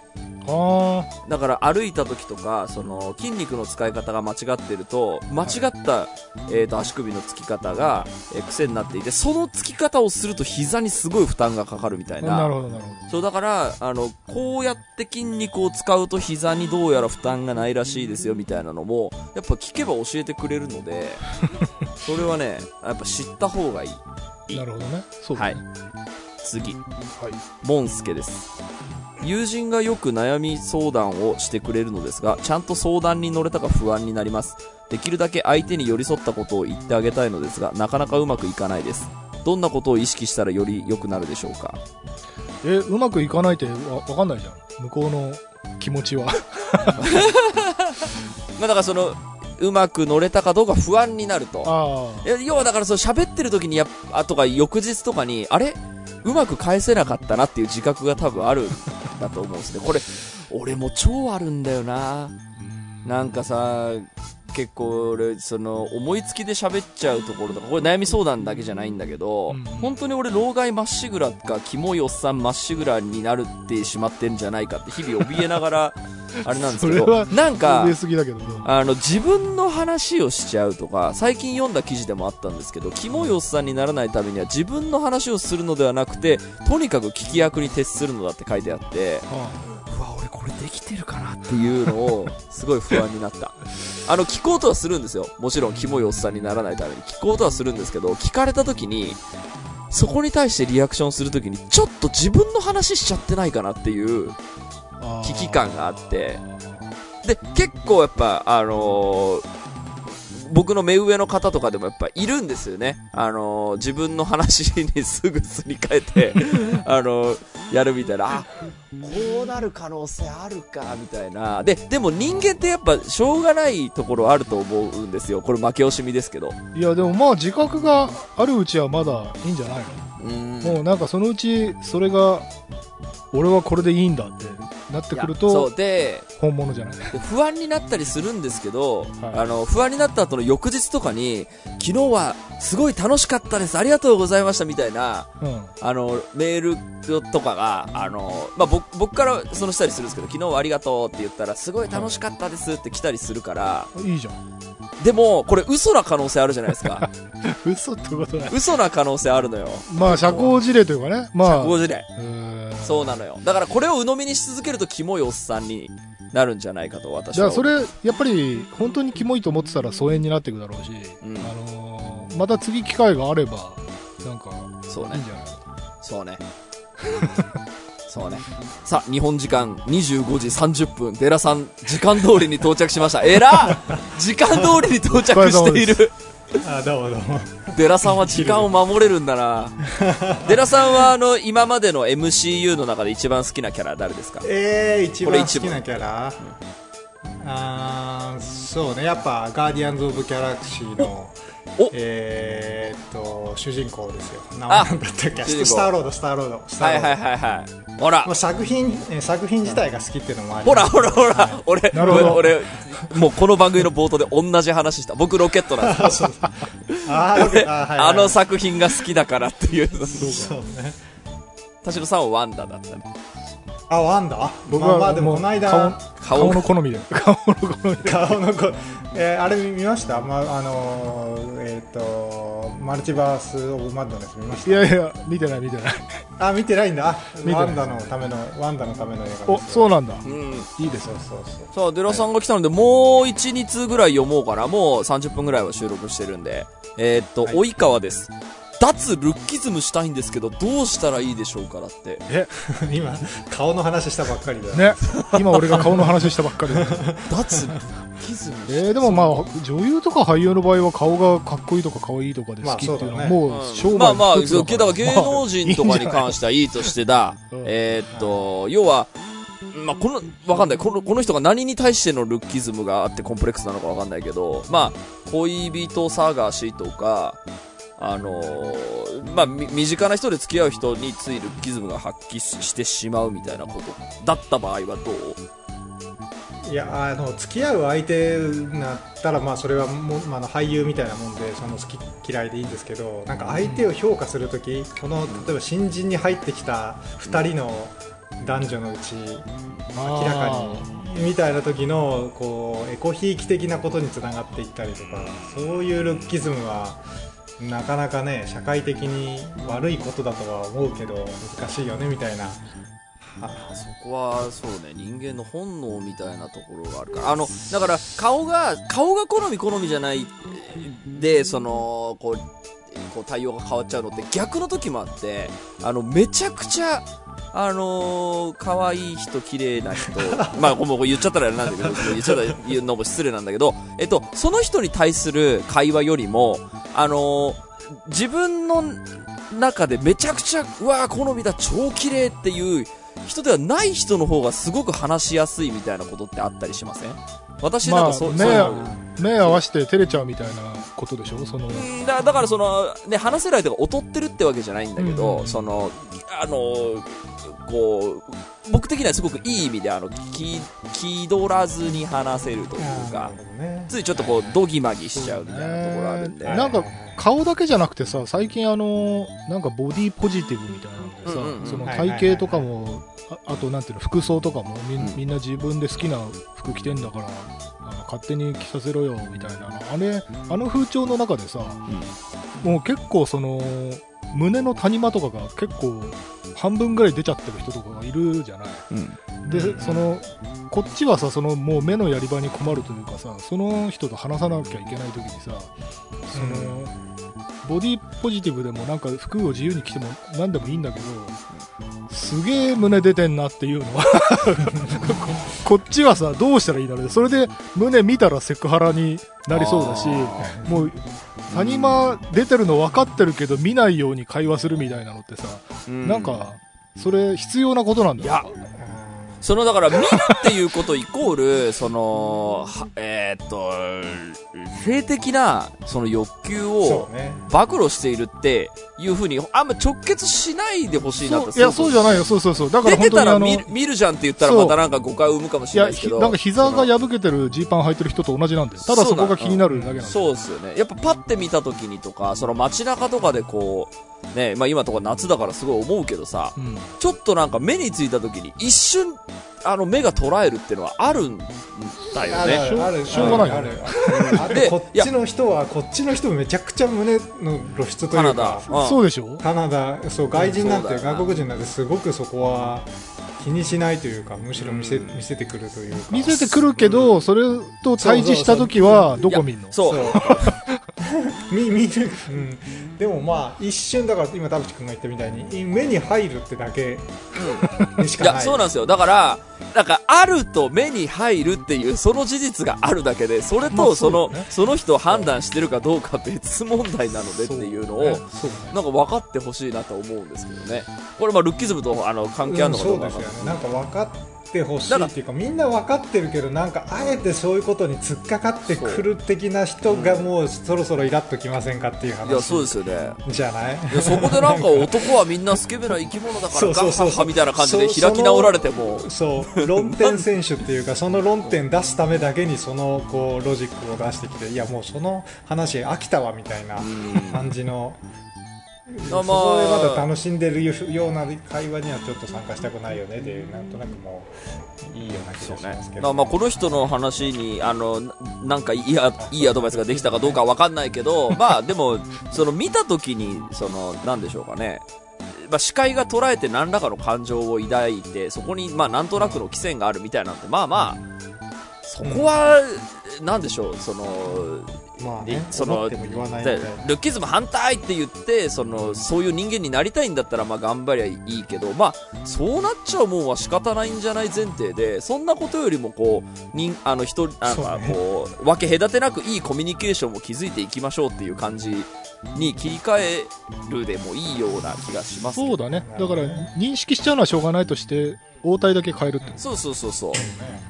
[1.30, 6.08] だから歩いた時とか、その筋肉の使い方が間違ってると、間違った、
[6.52, 12.38] えー、と足首のつき方が、えー癖になっていて、そのつき方をすると膝にすごい負担がかかるみたいあ、な。
[12.38, 21.10] なるほどなるほそうだから、あの、こうやって筋肉を使うと膝にどうやら負担がないらしいですよみたいなのも、やっぱ聞けば教えてくれるので、
[21.96, 23.90] それはね、やっぱ知った方がいい。
[24.50, 24.56] ど。
[24.56, 25.04] なるほどね。
[25.24, 25.58] そうはい。
[26.44, 26.74] 次。
[26.74, 26.84] はい。
[27.66, 28.62] モンスケです。
[29.24, 34.56] 友人がよく悩み相談をしてくれるのですが、ちゃんと相談に乗れたか不安になります。
[34.90, 39.10] できるだけ相手に寄り添ったことを言ってあげたいのですが、なかなかうまくいかないです。
[39.46, 41.74] どんなことを意識したらより良くなるでしょうか？
[42.66, 44.54] え、うまくいかないってわわかんないじゃん。
[44.84, 45.32] 向こうの
[45.80, 46.26] 気持ちは。
[48.60, 49.14] まあだからその、
[49.60, 52.12] うまく乗れたかどうか不安になると。
[52.44, 55.76] 要はだからその喋ってる時にやっあとか翌日とかに、あれ？
[56.24, 58.70] うまく返せなかったなっていう自覚が多分あるん
[59.20, 59.86] だと思うんですね。
[59.86, 60.00] これ、
[60.52, 62.30] 俺も超あるんだよな。
[63.06, 63.90] なんかさ、
[64.52, 75.94] 結構俺、その、思いつきで喋っちゃうところとか、これ悩み相談だけじゃないんだけど、うん本当に俺、老害まっしぐらか、キモいおっさんまっしぐらになるってしまってんじゃないかって日々怯えながら、
[76.46, 77.86] あれなんですけどなんか。
[78.66, 89.50] あの、自分の話をしちゃうとか、最近読んだ記事でもあったんですけど、キモいおっさんにならないためには自分の話をするのではなくて、とにかく聞き役に徹するのだって書いてあって、あ
[89.98, 93.54] うわ、俺これできてるかなっていうのを、すごい不安になった。
[94.08, 95.28] あの、聞こうとはするんですよ。
[95.40, 97.02] もちろん、キモいおっさんにならないために。
[97.04, 99.16] 聞こうとはするんですけど、聞かれた時に、
[99.90, 104.32] そこに対してリアクションするときに、ちょっと自分の話しちゃってないかなっていう、
[105.02, 106.40] あ危機感があって
[107.26, 109.61] で、結構やっぱ、あのー
[110.52, 112.98] 僕の目上の方とかでもやっぱいるんですよね。
[113.14, 116.34] あのー自分の話にすぐすり替えて、
[116.86, 117.38] あのー
[117.74, 118.44] やるみたいな、あ、
[119.02, 121.64] こうなる可能性あるか、みたいな。
[121.64, 125.42] で、でも人間ってやっぱしょうがないところあると思うんですよ。
[125.42, 126.52] これ負け惜しみですけど。
[126.76, 129.84] いやでもまあ自覚があるうちはまだいいんじゃない
[130.26, 132.42] うんの、もうなんかそのうちそれが
[133.34, 134.46] 俺はこれでいいんだって
[134.92, 136.98] なってくるとうで本物じゃない。
[136.98, 139.40] で不安になったりするんですけど、はい。
[139.40, 141.48] あの不安になった後の翌日とかに
[141.80, 145.66] 昨日はすごい楽しかったですありがとうございましたみたいなうん。
[145.82, 154.60] あのメールとかがあの、まあ、僕僕からそのしたりするんですけど昨日はありがとうって言ったらすごい楽しかったですって来たりするからいいじゃん。
[155.04, 157.10] でもこれ嘘な可能性あるじゃないですか。
[157.66, 158.50] 嘘ってことない。
[158.54, 159.68] 嘘な可能性あるのよ。
[159.94, 161.30] まあ社交辞令というかね。
[161.34, 161.48] まあ。
[161.50, 162.06] 社交辞令。
[162.86, 163.40] そうなのよ。
[163.44, 165.90] だからこれを鵜呑みにし続けるとキモいおっさんに
[166.34, 167.72] なるんじゃないかと私はじゃあそれ
[168.04, 170.92] やっぱり本当にキモいと思ってたら疎遠になっていくだろうし、
[171.24, 173.74] うんあのーまた次機会があれば
[174.26, 174.52] なんか
[174.84, 175.46] そうねいいんじゃない？
[176.02, 176.38] そうね。
[178.10, 178.38] そうね。
[178.84, 183.24] さあ、日本時間25時30分、デラさん、時間通りに到着しました。
[183.24, 183.78] えら
[184.20, 186.12] 時間通りに到着している。
[186.68, 187.40] あどうもどうも。
[187.78, 189.70] デラさんは時間を守れるんだな。
[190.48, 194.42] デラさんは、あの、今までの MCU の中で一番好きなキャラ誰ですか？
[194.46, 196.34] えー、一番好きなキャラ
[197.46, 201.30] あーそうねやっぱガーディアンズ・オブ・ギャラクシーの
[201.80, 201.90] お。
[201.94, 204.42] えー、っと主人公ですよ。
[204.60, 205.44] 名あ前なんだったっけ？
[205.46, 207.08] スターロードスターロードスターロード。
[207.08, 207.66] はいはいはいは
[207.98, 208.00] い。
[208.00, 208.26] ほら。
[208.26, 210.66] もう、作品えー作品自体が好きっていうのもあり。
[210.66, 212.34] ほらほらほら、俺、なるほど。
[212.34, 212.62] 俺、
[213.16, 215.14] もうこの番組の冒頭で同じ話した。
[215.16, 216.24] 僕ロケットなんです。
[216.24, 216.32] よ。
[217.10, 218.00] ああーはいはい。
[218.10, 219.88] あの作品が好きだからっていう。
[219.88, 220.94] そうね。
[221.84, 223.04] 田代さんはワンダだったね。
[223.94, 224.50] あワンダ？
[224.70, 227.00] 僕はまあまあでもこの間顔顔 顔の好みで。
[227.10, 227.96] 顔の好み。
[227.98, 228.72] で顔の子、
[229.16, 234.72] えーあれ見ました、まああのーえっ、とマルチバース・オブ・マッドネス見ました？
[234.72, 235.94] いやいや見てない見てない。
[236.40, 237.16] あ見てないんだ。
[237.44, 237.60] 見てない。
[237.60, 240.14] ワンダのためのワンダのための映画おそうなんだ。
[240.26, 240.54] うん。
[240.80, 241.40] いいですそうよそう
[241.76, 241.86] そう。
[241.86, 244.68] さあ、デラさんが来たので、もう1、2通ぐらい読もうかな。
[244.68, 246.66] もう30分ぐらいは収録してるんで。
[246.98, 247.56] えーっと、はい。
[247.56, 248.30] 及川です。
[248.82, 252.18] 脱ルッキズムしたいんですけど、どうしたらいいでしょうかだって。
[252.32, 252.48] え
[252.92, 253.14] 今
[253.52, 254.76] 顔の話したばっかりだ。
[254.76, 254.96] ね。
[255.40, 256.84] 今俺が顔の話したばっかりで
[257.30, 257.80] 脱ルッ
[258.26, 258.56] キズム。
[258.70, 259.28] えー、でもまあ
[259.64, 264.94] 女優とか俳優の場合は顔がかっこいいとか可愛いとかで好きっていうのはまあもう商売まあまあ、だから。
[264.94, 267.36] 芸能人とかに関してはいいとしてだ。
[267.54, 269.06] うんえーっと、要は、
[269.86, 270.78] まあ、この、わかんない。
[270.80, 277.36] この、この人が何に対してのルッキズムがあってコンプレックスなのかわかんないけど、まあ、恋人探しとか、
[278.02, 283.94] あのーまあ、身近な人で付き合う人についルッキズムが発揮してしまうみたいなこと
[284.26, 286.72] だった場合はどう？
[286.72, 297.88] いやあの付き合う相手なったらまあそれはも、まあ、の俳優みたいなもんでその好き嫌いでいいんですけどなんか相手を評価するときこの例えば新人に入ってきた2人の
[298.46, 300.74] 男女のうち明らか
[301.14, 306.98] にみたいな時のこうエコひいき的なことにつながっていったりとかそういうルッキズムは
[307.70, 311.26] なかなかね社会的に悪いことだとは思うけど
[311.58, 312.50] 難しいよねみたいな。
[313.40, 314.94] そこはそうね。
[314.94, 317.32] 人間の本能みたいなところがあるから。
[317.32, 320.26] あのだから顔が顔が好み好みじゃない
[321.20, 322.38] でそのこう
[323.14, 325.50] こう対応が変わっちゃうのって逆の時もあって
[325.82, 327.04] あのめちゃくちゃ
[327.54, 330.12] あのー、可愛い人、綺麗な人、
[330.62, 336.58] まあ、もう言っちゃったらなんだけど、言っちゃったら言うのも失礼なんだけど、えっと、その人に対する会話よりも、
[336.96, 337.56] あのー、
[338.08, 338.84] 自分の
[339.60, 342.86] 中でめちゃくちゃ、うわー、好みだ、超綺麗っていう
[343.28, 347.12] 人ではない人の方がすごく話しやすいみたいなことってあったりしません？
[347.62, 348.88] 私なんかそ、まあそういうの
[349.20, 350.54] 目目合わせて照れちゃうみたいな
[350.96, 351.46] ことでしょ？
[351.46, 351.68] その。
[351.68, 355.48] うんだだからその、ね、話せる相手が劣ってるってわけじゃないんだけど、うん。
[355.48, 355.92] その、
[356.42, 357.04] あの、
[357.68, 358.24] こう、
[358.72, 360.60] 僕的にはすごくいい意味で、あの、気、
[360.94, 363.86] 気取らずに話せるというか、ね。
[363.88, 366.46] ついちょっとこう、ドギマギしちゃうみたいなところあるんで。
[366.46, 366.84] ねなんか
[367.18, 371.68] 顔だけじゃなくてさ最近あのなんかボディポジティブみたいなのでさ、うんうんうん。
[371.68, 372.20] そのはいはいはい。
[372.20, 375.16] 体型とかもああとなんていうの服装とかもみ,、うん。
[375.16, 376.20] みんな自分で好きな
[376.56, 377.28] 服着てんだから
[377.80, 379.70] あの勝手に着させろよみたいな。
[379.92, 381.60] あれあの風潮の中でさ
[382.64, 383.62] もう結構その
[384.36, 386.04] 胸の谷間とかが結構
[386.56, 388.68] 半分ぐらい出ちゃってる人とかがいるじゃない。
[388.92, 389.50] うん。
[389.50, 390.20] でその
[390.70, 395.52] こっちはさそのもう目のやり場に困るというかさその人と話さなきゃいけない時にさ
[396.32, 396.86] その、
[397.68, 400.06] ボディポジティブでもなんか服を自由に着ても
[400.38, 401.06] 何でもいいんだけど
[402.12, 404.04] すげえ胸出てんなっていうのは。
[405.64, 407.10] こ こっちはさ、どうしたらいいんだろうね。
[407.10, 410.92] それで胸見たらセクハラになりそうだし、あもう、
[411.56, 415.44] 谷間出てるの分かってるけど見ないように会話するみたいなのってさ、
[415.88, 416.08] うん。
[416.08, 416.54] なんか、
[417.02, 418.52] それ必要なことなんだよ。
[419.42, 423.72] そのだから見るっていうことイコール、 その、はえーっと、
[424.86, 427.10] 性的なその欲求そを
[427.52, 432.24] 暴露しているっていうふうに、あんま直結しないでほしいなといや、そうじゃないよ。
[432.24, 432.72] そうそうそう。
[432.72, 436.18] だから出てたら見る見るじゃんって言ったらまたなんか誤解を生むかもしれなや、いですけど。
[436.18, 438.82] ひなんか膝が破けてるジーパン履いてる人と同じなんだよ。
[438.82, 440.08] ただそこが気になるだけなんだよ。
[440.08, 440.74] そうですよね。
[440.78, 443.90] やっぱパッて見た時にとか、その街中とかでこ
[444.34, 446.78] う、ね、まあ今とか夏だからすごい思うけどさ、うん。
[447.00, 449.16] ちょっとなんか目についた時に一瞬、
[449.64, 452.70] あの目が捉えるっていうのはあるんだよね。
[452.72, 453.70] るあるしょうがないある。
[454.40, 454.56] ある。
[454.56, 458.60] でこっちの人はこっちの人めちゃくちゃ胸の露出とカナダ。
[458.62, 458.82] いうか。
[458.82, 458.90] うん。
[458.90, 459.38] そうでしょ？
[459.38, 459.98] カナダ。
[460.10, 462.82] そう外人なんて外国人なんてすごくそこは
[463.44, 465.98] 気にしないというかむしろ見せ,、見せてくるというか。
[466.12, 467.44] 見せてくるけど、それ
[467.84, 469.72] と対峙した時は、どこ見んの？
[469.72, 470.00] そう。
[471.52, 476.98] 見見る、うん、でもまあ一瞬だから今田淵君が言ったみたいに目に入るってだけ
[477.98, 478.44] にしいや、かない。
[478.44, 478.86] そうなんですよ。
[478.86, 479.40] だから、
[479.76, 484.46] なんか、あると目に入るっていう、その事実があるだけで、それまあと、その、そうだね。
[484.50, 488.16] その人を判断してるかどうか別問題なのでっていうのを、そうね。
[488.42, 488.56] そうね。
[488.74, 490.84] なんか分かってほしいなと思うんですけどね。
[491.20, 503.14] これ、まあ、ルッキズムと、あの、関係あるのかどうかうんそうですよねなんか分かってほしいっていうかみんな分かってるけどなんかあえてそういうことに突っかかってくる的な人がもうそろそろイラッときませんかっていう話いや、そうですよね。
[503.30, 516.78] じゃないいそこでなんか男はみんなスケベな生き物だからそうガッそうそうそうハみたいな感じで開き直られてもそう論点選手っていうかその論点出すためだけにそのこうロジックを出してきていやもうその話飽きたわみたいな
[517.32, 517.96] 感じの、
[519.10, 520.74] そこでまだ楽しんでるよ
[521.10, 524.24] うな会話にはちょっと参加したくないよねでなんとなくも
[524.94, 532.00] ういいような気がしますけど、まあまあこの人の話にあのななんかいいあいいアドバイスができたかどうかわかんないけど まあでも
[532.32, 534.80] その見た時にそのなんでしょうかね。
[535.50, 541.22] まあ、視界が捉えて何らかの感情を抱いてそこにまあなんとなくの起線があるみたいなんてまあまあ
[541.84, 542.62] そこは、
[543.22, 544.06] なんでしょうその
[545.04, 557.72] まあねそのルッキズム反対って言ってそのそういう人間になりたいんだったらまあ頑張りゃいいけど、まあ、そうなっちゃうもんは仕方ないんじゃない前提でそんなことよりもこう人あの人あそうね。
[557.72, 561.76] まあこう分け隔てなくいいコミュニケーションを築いていきましょうっていう感じ
[562.38, 563.24] に切り替え
[563.70, 565.84] るでもいいような気がしますそうだね。
[566.00, 566.24] だから、
[566.58, 569.34] 認識しちゃうのはしょうがないとして、応対だけ変えるって。
[569.38, 570.14] そうそうそうそう。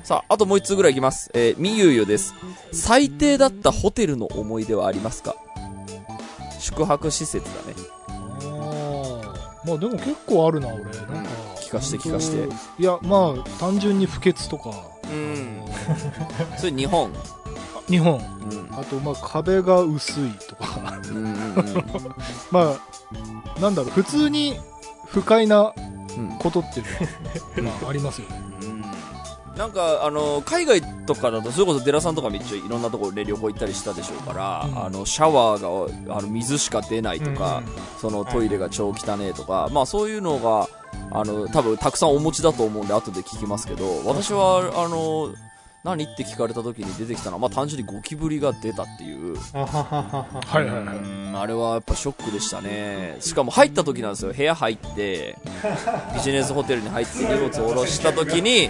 [0.03, 1.29] さあ、あともう一つぐらいいきます。
[1.34, 2.34] えー、みゆゆです。
[2.71, 5.36] 最低だったホテルの思い出はありますか？
[6.60, 7.75] 宿泊施設だね。
[8.10, 9.67] ああ。
[9.67, 10.84] まあでも結構あるな、俺。
[10.84, 10.93] なん
[11.25, 11.29] か。
[11.62, 14.71] 聞かして聞かしていや、まあ、単純に不潔とか。
[15.12, 15.62] うん。
[16.57, 17.12] それ日本？
[17.88, 18.15] 日本。
[18.15, 18.69] うん。
[18.77, 20.99] あと、まあ、壁が薄いとか。
[21.10, 21.36] うんうんうん。
[22.51, 22.75] ま
[23.57, 24.60] あ、なんだろう、普通に
[25.07, 26.00] 不快なうん
[26.39, 26.84] ことってい
[27.60, 28.41] うのは、 まあ、ありますよね。
[28.62, 28.82] うん。
[29.58, 34.86] なんか、あの、海外とかだと、それこそ寺さんとかめっちゃいろんなところで旅行行ったりしたでしょうから、うん。
[34.86, 37.62] あの、シャワーが、あの、水しか出ないとか、
[38.00, 40.67] そのトイレが超汚ねえとか、まあそういうのが、
[41.12, 45.30] あの、多分たくさんお持ちだと思うんで後で聞きますけど、私は、あの、
[45.83, 46.03] 何？
[46.03, 50.97] って聞かれた時に出てきたのは、まあ単純にゴキブリが出たっていう、あはいはいはい。
[50.97, 53.15] うんあれはやっぱショックでしたね。
[53.19, 54.33] しかも入った時なんですよ。
[54.33, 55.37] 部屋入って、
[56.13, 58.69] ビジネスホテルに入って荷物を下ろした時に、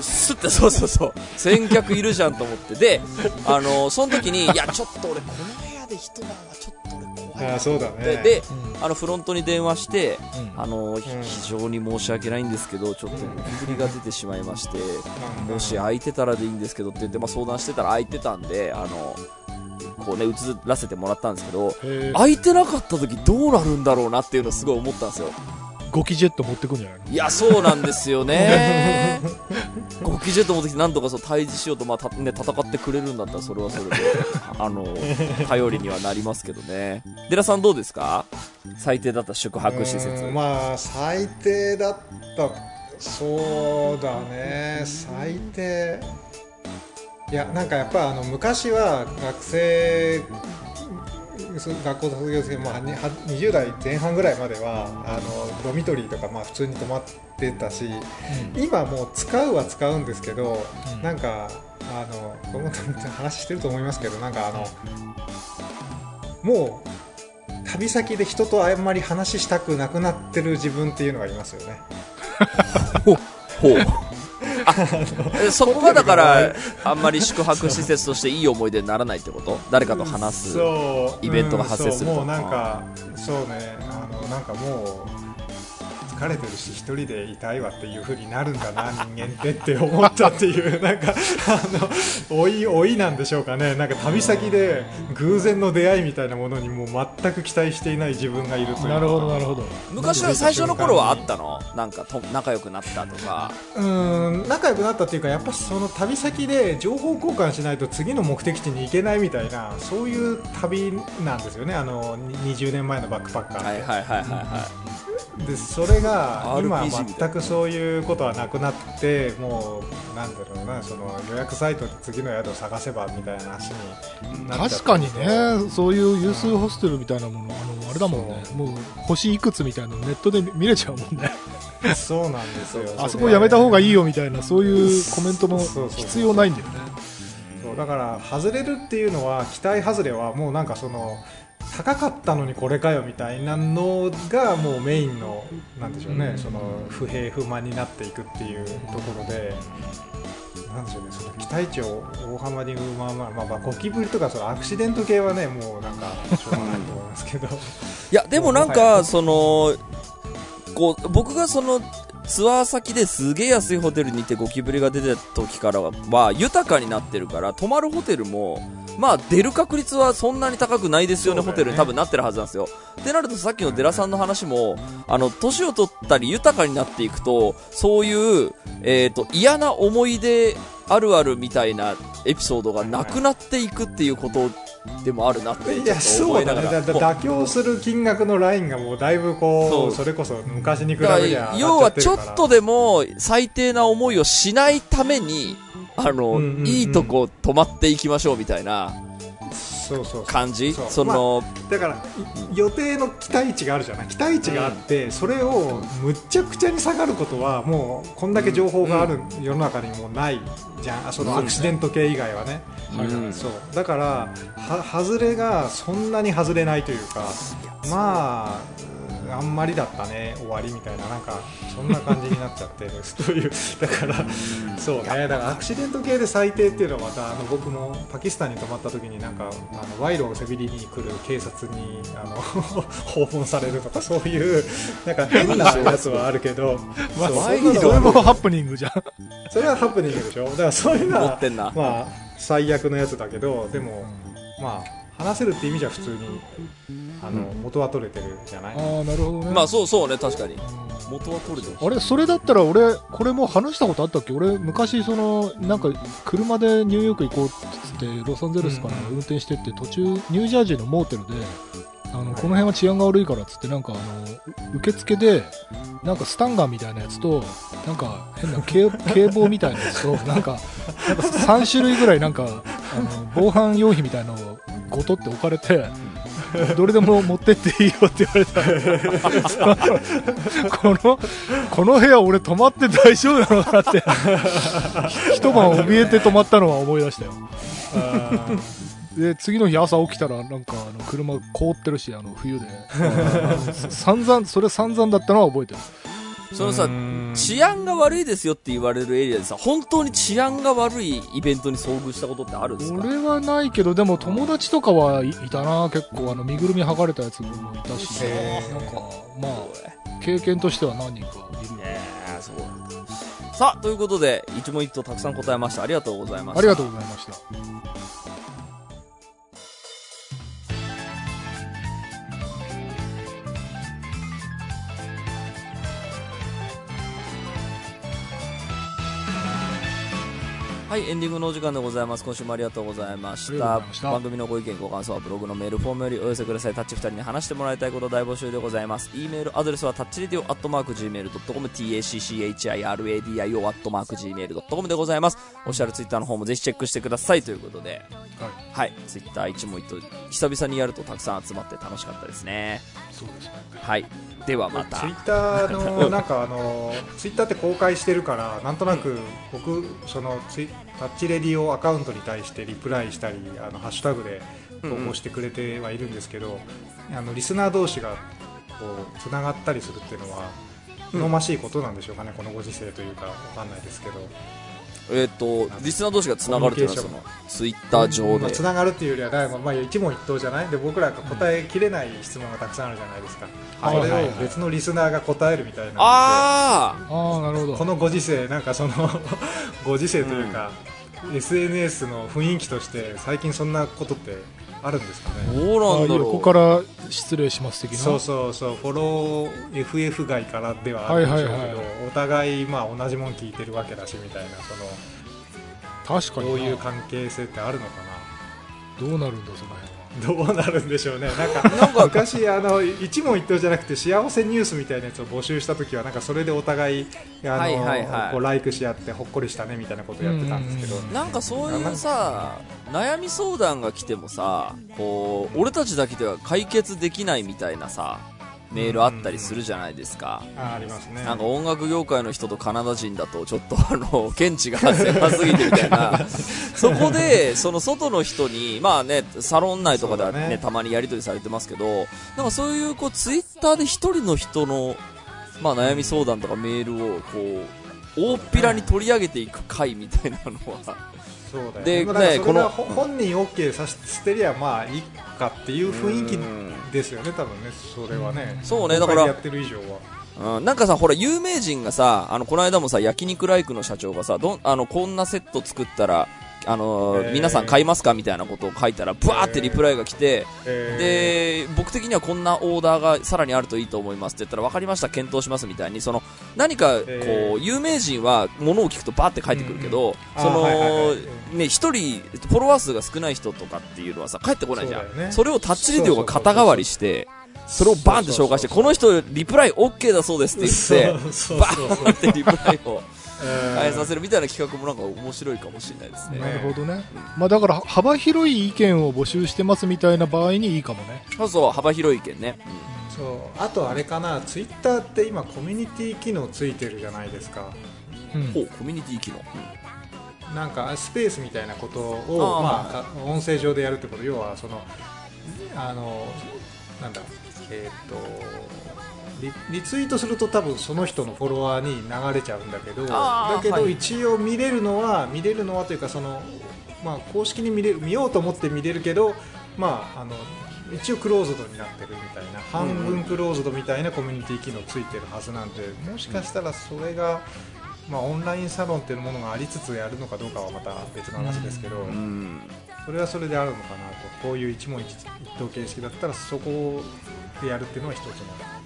[0.00, 2.74] スッてそうそうそう、先客いるじゃんと思って。
[2.74, 3.00] で、
[3.46, 7.96] あの、その時に、いや、ちょっと俺この部屋で一晩はちょっと俺あそうだね。
[8.04, 8.42] で、で
[8.78, 8.84] うん。
[8.84, 10.18] あの、フロントに電話して、
[10.54, 10.60] うん。
[10.62, 11.22] あの、ひうん。
[11.22, 13.16] 非常に申し訳ないんですけど、ちょっとゴ
[13.60, 15.54] キブリが出てしまいまして、うん。
[15.54, 19.16] もし空いてたらでいいんですけどって言って、まあ、相談してたら空いてたんで、あの、
[20.04, 20.32] こうね、移
[20.64, 21.74] らせてもらったんですけど、
[22.12, 25.30] 空いてなかった時どうなるんだろうなっていうのをすごい思ったんですよ。
[25.92, 27.10] ゴキジェット持ってくんじゃないの？
[27.10, 29.20] いや、そうなんですよね。
[30.26, 33.90] ゴキジェット持ってきてなんとかそう対峙しようと、まあたね、戦ってくれるんだったらそれはそれで、
[34.58, 34.84] あの、
[35.48, 37.04] 頼りにはなりますけどね。
[37.30, 38.24] デラさんどうですか？
[38.76, 40.08] 最低だった宿泊施設。
[40.24, 41.96] うんまあ最低だっ
[42.36, 42.50] た
[42.98, 46.00] そうだね最低
[47.30, 50.22] いやなんかやっぱあの昔は学生
[51.60, 57.02] 学校卒業して、まあ、には20代前半ぐらいまではあのドミトリーとかまあ普通に泊まっ
[57.38, 57.88] てたし
[58.56, 60.64] 今もう使うは使うんですけど、
[60.94, 61.48] うんなんか
[61.92, 62.70] あのこの
[63.10, 64.66] 話してると思いますけどなんかあの
[66.42, 71.78] もう旅先で人とあんまり話したくなくなってる自分っていうのがいますよね。
[73.04, 74.15] ほう。
[75.42, 79.58] えそこがだからあんまり宿泊施設としていい思い出にならないってこと？
[79.70, 80.58] 誰かと話す
[81.22, 82.20] イベントが発生すると。
[82.20, 82.82] うんそうもうなんか
[83.16, 83.78] そうね。
[83.88, 85.15] あのなんかもう
[86.16, 91.14] 疲れてるし一人でいたいわっていう風になるんだな人間ってって思ったっていう なんか
[91.46, 91.60] あ
[92.30, 93.74] の老い老いなんでしょうかね。
[93.74, 99.64] なんか旅先で偶然の出会いみたいなものにもう全く期待していない自分がいるというなるほどなるほど。
[99.92, 101.60] 昔は最初の頃はあったの？
[101.74, 103.50] なんかと仲良くなったとか。
[103.76, 110.92] うん仲良くなったっていうかやっぱその旅先で情報交換しないと次の目的地に行けないみたいなそういう旅
[111.24, 111.74] なんですよね。
[111.74, 114.68] あのに20年前のバックパッカーって、はいはいはいはいは
[115.46, 119.82] でそれが今全くそういうことはなくなっても
[120.12, 123.70] うなんだろうなその予約サイトで次の宿を探せばみたいな話
[124.22, 128.42] になっ確かにねそういうユースホステルみたいなものあのあれだもんね。
[128.54, 128.68] もう
[129.02, 131.30] 星いくつみたいなのネットで見れちゃうもんね。
[131.94, 132.84] そうなんですよ。
[132.98, 135.58] あそこやめた方がいいよよみたいなそういうコメントも
[135.96, 136.74] 必要ないんだよね。
[137.76, 141.18] だから外れるっていうのは期待外れはもうなんかその
[141.76, 145.44] 高かったのにこれかよみたいなのがもうメインの
[145.80, 149.54] なんでしょうね、うんその不平不満になっていくっていうところで。
[150.74, 152.04] なんでしょうね、その期待値を
[152.34, 157.50] 大幅に上回る、まあ、まあ、ゴキブリとかそのアクシデント系はね、もうなんかしょうがないと思いますけど、い
[158.12, 159.74] いやでもなんかその
[160.74, 161.80] こう僕がその
[162.26, 168.60] ツアー先ですげえ安いホテルに行ってゴキブリが出てた時からは豊かになってるから泊まるホテルも
[168.98, 171.70] まあ出る確率はそんなに高くないですよねホテル。
[171.70, 172.68] に多分なってるはずなんですよ。
[173.00, 174.76] ってなるとさっきのデラさんの話も
[175.06, 180.56] あの年を取ったり豊かになっていくとそういう、えー、と嫌な思い出
[180.88, 184.50] あるあるみたいなエピソードがなくなっていくっていうこと
[185.04, 189.88] でもあるなっていや、とそうだね、妥協する金額のラインがもうだいぶこそう。
[189.88, 195.56] う、それこそ昔に比べりゃら要はちょっとでも最低な思いをしないために
[195.96, 196.66] あの、うんうんうん。
[196.66, 198.92] いいとこ泊まっていきましょうみたいな
[199.52, 200.24] そうそうそう。
[200.26, 200.72] 感じ？
[200.72, 204.08] その、だからい予定の期待値があるじゃない？
[204.08, 210.40] 期待値があって、それをむっちゃくちゃに下がることはもうこんだけ情報がある世の中にもない
[210.82, 212.62] じゃん、あそのアクシデント系以外はね、
[212.98, 213.32] うん。
[213.32, 213.52] そう。
[213.74, 217.24] だからは外れがそんなに外れないというか。
[217.88, 218.60] まあ
[219.30, 221.40] あんまりだったね終わりみたいななんか
[221.74, 222.90] そんな感じになっちゃって る
[223.24, 223.50] という
[223.80, 224.14] だから
[224.78, 225.50] そうねだから。
[225.50, 232.36] アクシデント系で最低っていうのはまたあの僕もパキスタンに泊まった時になんかあの賄賂をせびりに来る警察にあの
[233.06, 234.64] 訪問されるとかそういう
[235.04, 236.78] なんか変なやつはあるけど、
[237.18, 238.92] まあ、れはもハプニングじゃん。
[239.50, 240.44] それはハプニングでしょ？
[240.44, 241.72] だからそういうのは持ってんな。
[241.74, 242.06] まあ
[242.38, 244.04] 最悪のやつだけどでも
[244.60, 244.82] ま
[245.18, 246.40] あ話せるって意味じゃ普通に
[247.22, 249.50] あの元は取れてるじゃない、ああなるほどね。
[249.52, 250.56] まあそうそうね確かに。
[251.10, 254.32] 元は取れてるあれそれだったら俺これも話したことあったっけ？
[254.32, 255.90] 俺昔そのなんか
[256.24, 261.34] 車でニューヨーク行こうっつってロサンゼルスから運転してって途中ニュージャージーのモーテルで
[262.12, 265.44] あのこの辺は治安が悪いからっつってなんかあの受付で
[266.02, 267.44] なんかスタンガンみたいなやつと
[267.86, 270.58] なんか変な警 警棒みたいなやつとなんか
[271.06, 272.62] なんか3種類ぐらいなんかあの
[273.32, 274.58] 防犯用品みたいなのを
[274.90, 275.84] ごとって置かれて
[276.76, 279.76] どれでも持ってっていいよって言われた。
[280.76, 281.18] この
[281.70, 284.02] この部屋俺泊まって大丈夫なのかなって。
[285.34, 287.32] 一晩怯えて泊まったのは思い出したよ。
[289.16, 292.66] で次の日朝起きたらなんかあの車凍ってるしあの冬で。
[293.88, 295.80] 散々それ散々だったのは覚えてる
[296.56, 296.88] そのさ
[297.34, 303.00] 治安が悪いですよって言われるエリアでさ本当に治安が悪いイベントに遭遇したことってあるんですか？
[303.04, 306.32] 俺はないけどでも友達とかはいいたな結構。
[306.32, 308.22] あの身ぐるみ剥がれたやつもいたし。
[308.22, 308.94] なんか
[309.38, 311.80] まあ経験としては何人かいるよ。
[311.84, 313.12] えーそうなんだ。
[313.54, 315.82] さあということで一問一答たくさん答えました。
[315.82, 316.58] ありがとうございました。
[316.58, 317.32] ありがとうございました
[330.96, 332.24] はい、エンディングのお時間でございます。
[332.24, 333.82] 今週もありがとうございました。
[333.92, 336.74] した番組のご意見、ご感想はブログのメールフォームよりお寄せください。
[336.74, 339.10] タッチ2人に話してもらいたいこと大募集でございます。
[339.14, 345.36] e メールアドレスはタッチレディオアットマーク Gmail.com、tacchiradio アットマーク Gmail.com でございます。
[345.56, 348.02] オフィシャルツイッターの方もぜひチェックしてくださいということで、
[348.40, 352.80] はいはい、ツイッター一問一答、久々にやるとたくさん集まって楽しかったですね。
[353.12, 354.06] そうですねはい、
[354.46, 355.10] ではまたツイ。
[355.10, 359.18] ッターの なんかあのツイッターって公開してるからなんとなく
[359.52, 364.40] 僕そのツイタッチレディオアカウントに対してリプライしたりあのハッシュタグで
[364.82, 366.58] 投稿してくれてはいるんですけど、
[367.14, 368.16] あのリスナー同士が
[368.78, 370.50] こうつながったりするっていうのは
[371.12, 374.14] 好ましいことなんでしょうかね、このご時世というかわかんないですけど
[375.10, 378.50] えっ、とリスナー同士がつながるというのはそのツイッター上で。
[378.50, 380.68] つながるっていうよりはまあ一問一答じゃない？
[380.68, 383.46] で僕らが答えきれない質問がたくさんあるじゃないですか、
[383.80, 387.74] はいそれを別のリスナーが答えるみたいなあああなるほど。
[387.74, 388.94] このご時世なんかその
[389.84, 390.70] ご時世というか、
[391.34, 394.38] SNS の雰囲気として最近そんなことって
[394.86, 395.58] あるんですかあね。
[395.58, 396.32] どうなんだろう。
[396.34, 396.80] 横から
[397.10, 397.98] 失礼します的な。
[397.98, 406.56] そうそうそうフォロー FF 外からではあるんでしょうけど、はいはいはいお互いまあ同じもん聞いてるわけだしみたいなその確かにな。
[406.58, 407.92] こういう関係性ってあるのか
[409.00, 411.28] どうなるんだその辺どうなるんでしょうね。
[411.28, 417.06] なんかなんか昔あの一問一答じゃなくて幸せニュースみたいなやつを募集した時はなんかそれでお互い
[417.44, 418.32] あの、はいはいはい。
[418.32, 421.12] こうライクし合ってほっこりしたねみたいなことをやってたんですけど、うん。
[421.12, 422.58] なんかそういうさ
[422.92, 428.18] 悩み相談が来てもさこう俺たちだけでは解決できないみたいなさ
[428.76, 431.24] メールあったりするじゃないですか、あありますね。
[431.24, 436.20] なんか音楽業界の人とカナダ人だとちょっとあの見地が狭すぎてみたいな。
[436.76, 440.48] そこでその外の人にまあねサロン内とかではね。
[440.48, 442.06] ねたまにやり取りされてますけど
[442.36, 444.94] なんかそういうこうツイッターで一人の人の
[445.62, 447.62] まあ悩み相談とかメールをこ
[448.16, 451.15] う大っぴらに取り上げていく回みたいなのは
[451.84, 455.02] でねこほ本人 OK させてりゃまあいい
[455.38, 456.90] かっていう雰囲気うん。
[456.92, 458.60] ですよね多分ねそれはね。
[458.62, 459.26] そうねだから。
[459.26, 460.56] やってる以上は。
[460.58, 466.28] うん、なんかさ、ほら、有名人がさ、あの、この間もさ、焼肉ライクの社長がさ、どん、あの、こんなセット作ったら、
[466.66, 476.22] あの皆さん買いますかみたいなことを書いたら、ブワーってリプライが来て、えで、僕的にはこんなオーダーがさらにあるといいと思いますって言ったら、分かりました、検討しますみたいに、その、
[476.56, 477.04] 何か、こ
[477.56, 480.42] う、有名人は、ものを聞くとバーって書いてくるけど、うん。
[480.42, 481.14] その、あはいはいは
[481.52, 481.56] い。
[481.56, 485.06] ね、一人、フォロワー数が少ない人とかっていうのはさ、帰ってこないじゃん。
[485.30, 487.28] そそれをタッチレディオが肩代わりして、
[487.68, 493.02] それをバーンって紹介して、この人、リプライ OK だそうですって言って、バーンってリプライを
[493.42, 496.38] えー返させるみたいな企画もなんか面白いかもしれないですね。
[496.38, 497.04] なるほどね、
[497.36, 501.22] まあ、だから幅広い意見を募集してますみたいな場合にいいかもね。
[501.36, 502.58] そうそう、幅広い意見ね。
[503.14, 503.62] そう。
[503.62, 507.72] あとあれかなツイッターって今コミュニティ機能ついてるじゃないですか。
[508.34, 508.52] うん。
[508.52, 509.42] ほう、コミュニティ機能。
[510.54, 514.22] なんかスペースみたいなことあをーまあか音声上でやるってこと。
[514.22, 514.80] 要はその
[515.74, 516.26] あの
[517.02, 517.20] なんだ
[517.70, 518.16] えーっと
[519.40, 526.42] リリツイートすると多分その人のフォロワーに流れちゃうんだけどだけどはい一応見れるのは見れるのはというかその
[527.04, 529.34] まあ公式に見れる見ようと思って見れるけど
[529.76, 530.34] まああの
[530.92, 537.40] 一応クローズドになってるみたいな半分クローズドみたいなコミュニティ機能ついてるはずなんでもしかしたらそれが、
[538.08, 542.60] まあ、オンラインサロンっていうものがありつつやるのかどうかはまた別の話ですけど、うん。
[543.04, 543.96] それはそれであるのかなと。
[544.42, 545.24] こういう一問一
[545.58, 547.02] 答形式だったらそこ
[547.60, 548.30] でやるっていうのは一つの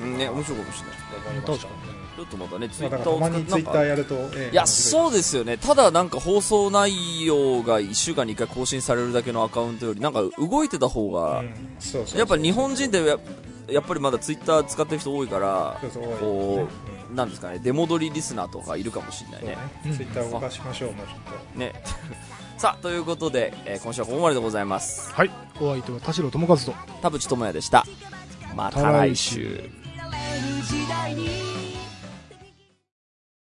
[0.01, 0.97] うんね、面白いかもしれない。
[1.31, 5.57] 思いました確ちょっとまたね、ツイッターを使って、にツイッターやると、ええいや、そうですよね。
[5.57, 13.17] ただなんか放送内容が1週間に1回更新されるだけのアカウントより、なんか動いてた方が、うんそうそうやっぱ日本人でや
[13.71, 16.69] やっぱりまだツイッター使ってる人多いからそうそう多いこ
[17.09, 19.59] ううなんですかね出戻りリスナーとかいるかもしれないね。
[19.85, 21.19] ツイッター動かしましょうもうちょっ
[21.53, 21.59] と。
[21.59, 21.73] ね。
[22.59, 25.11] さあということで、えー今週はここまででございます。
[25.15, 25.31] はい。
[25.61, 26.75] お相手は田代智和と。
[27.01, 27.87] 田淵智也でした。
[28.55, 29.71] また来週
[31.01, 31.50] i you.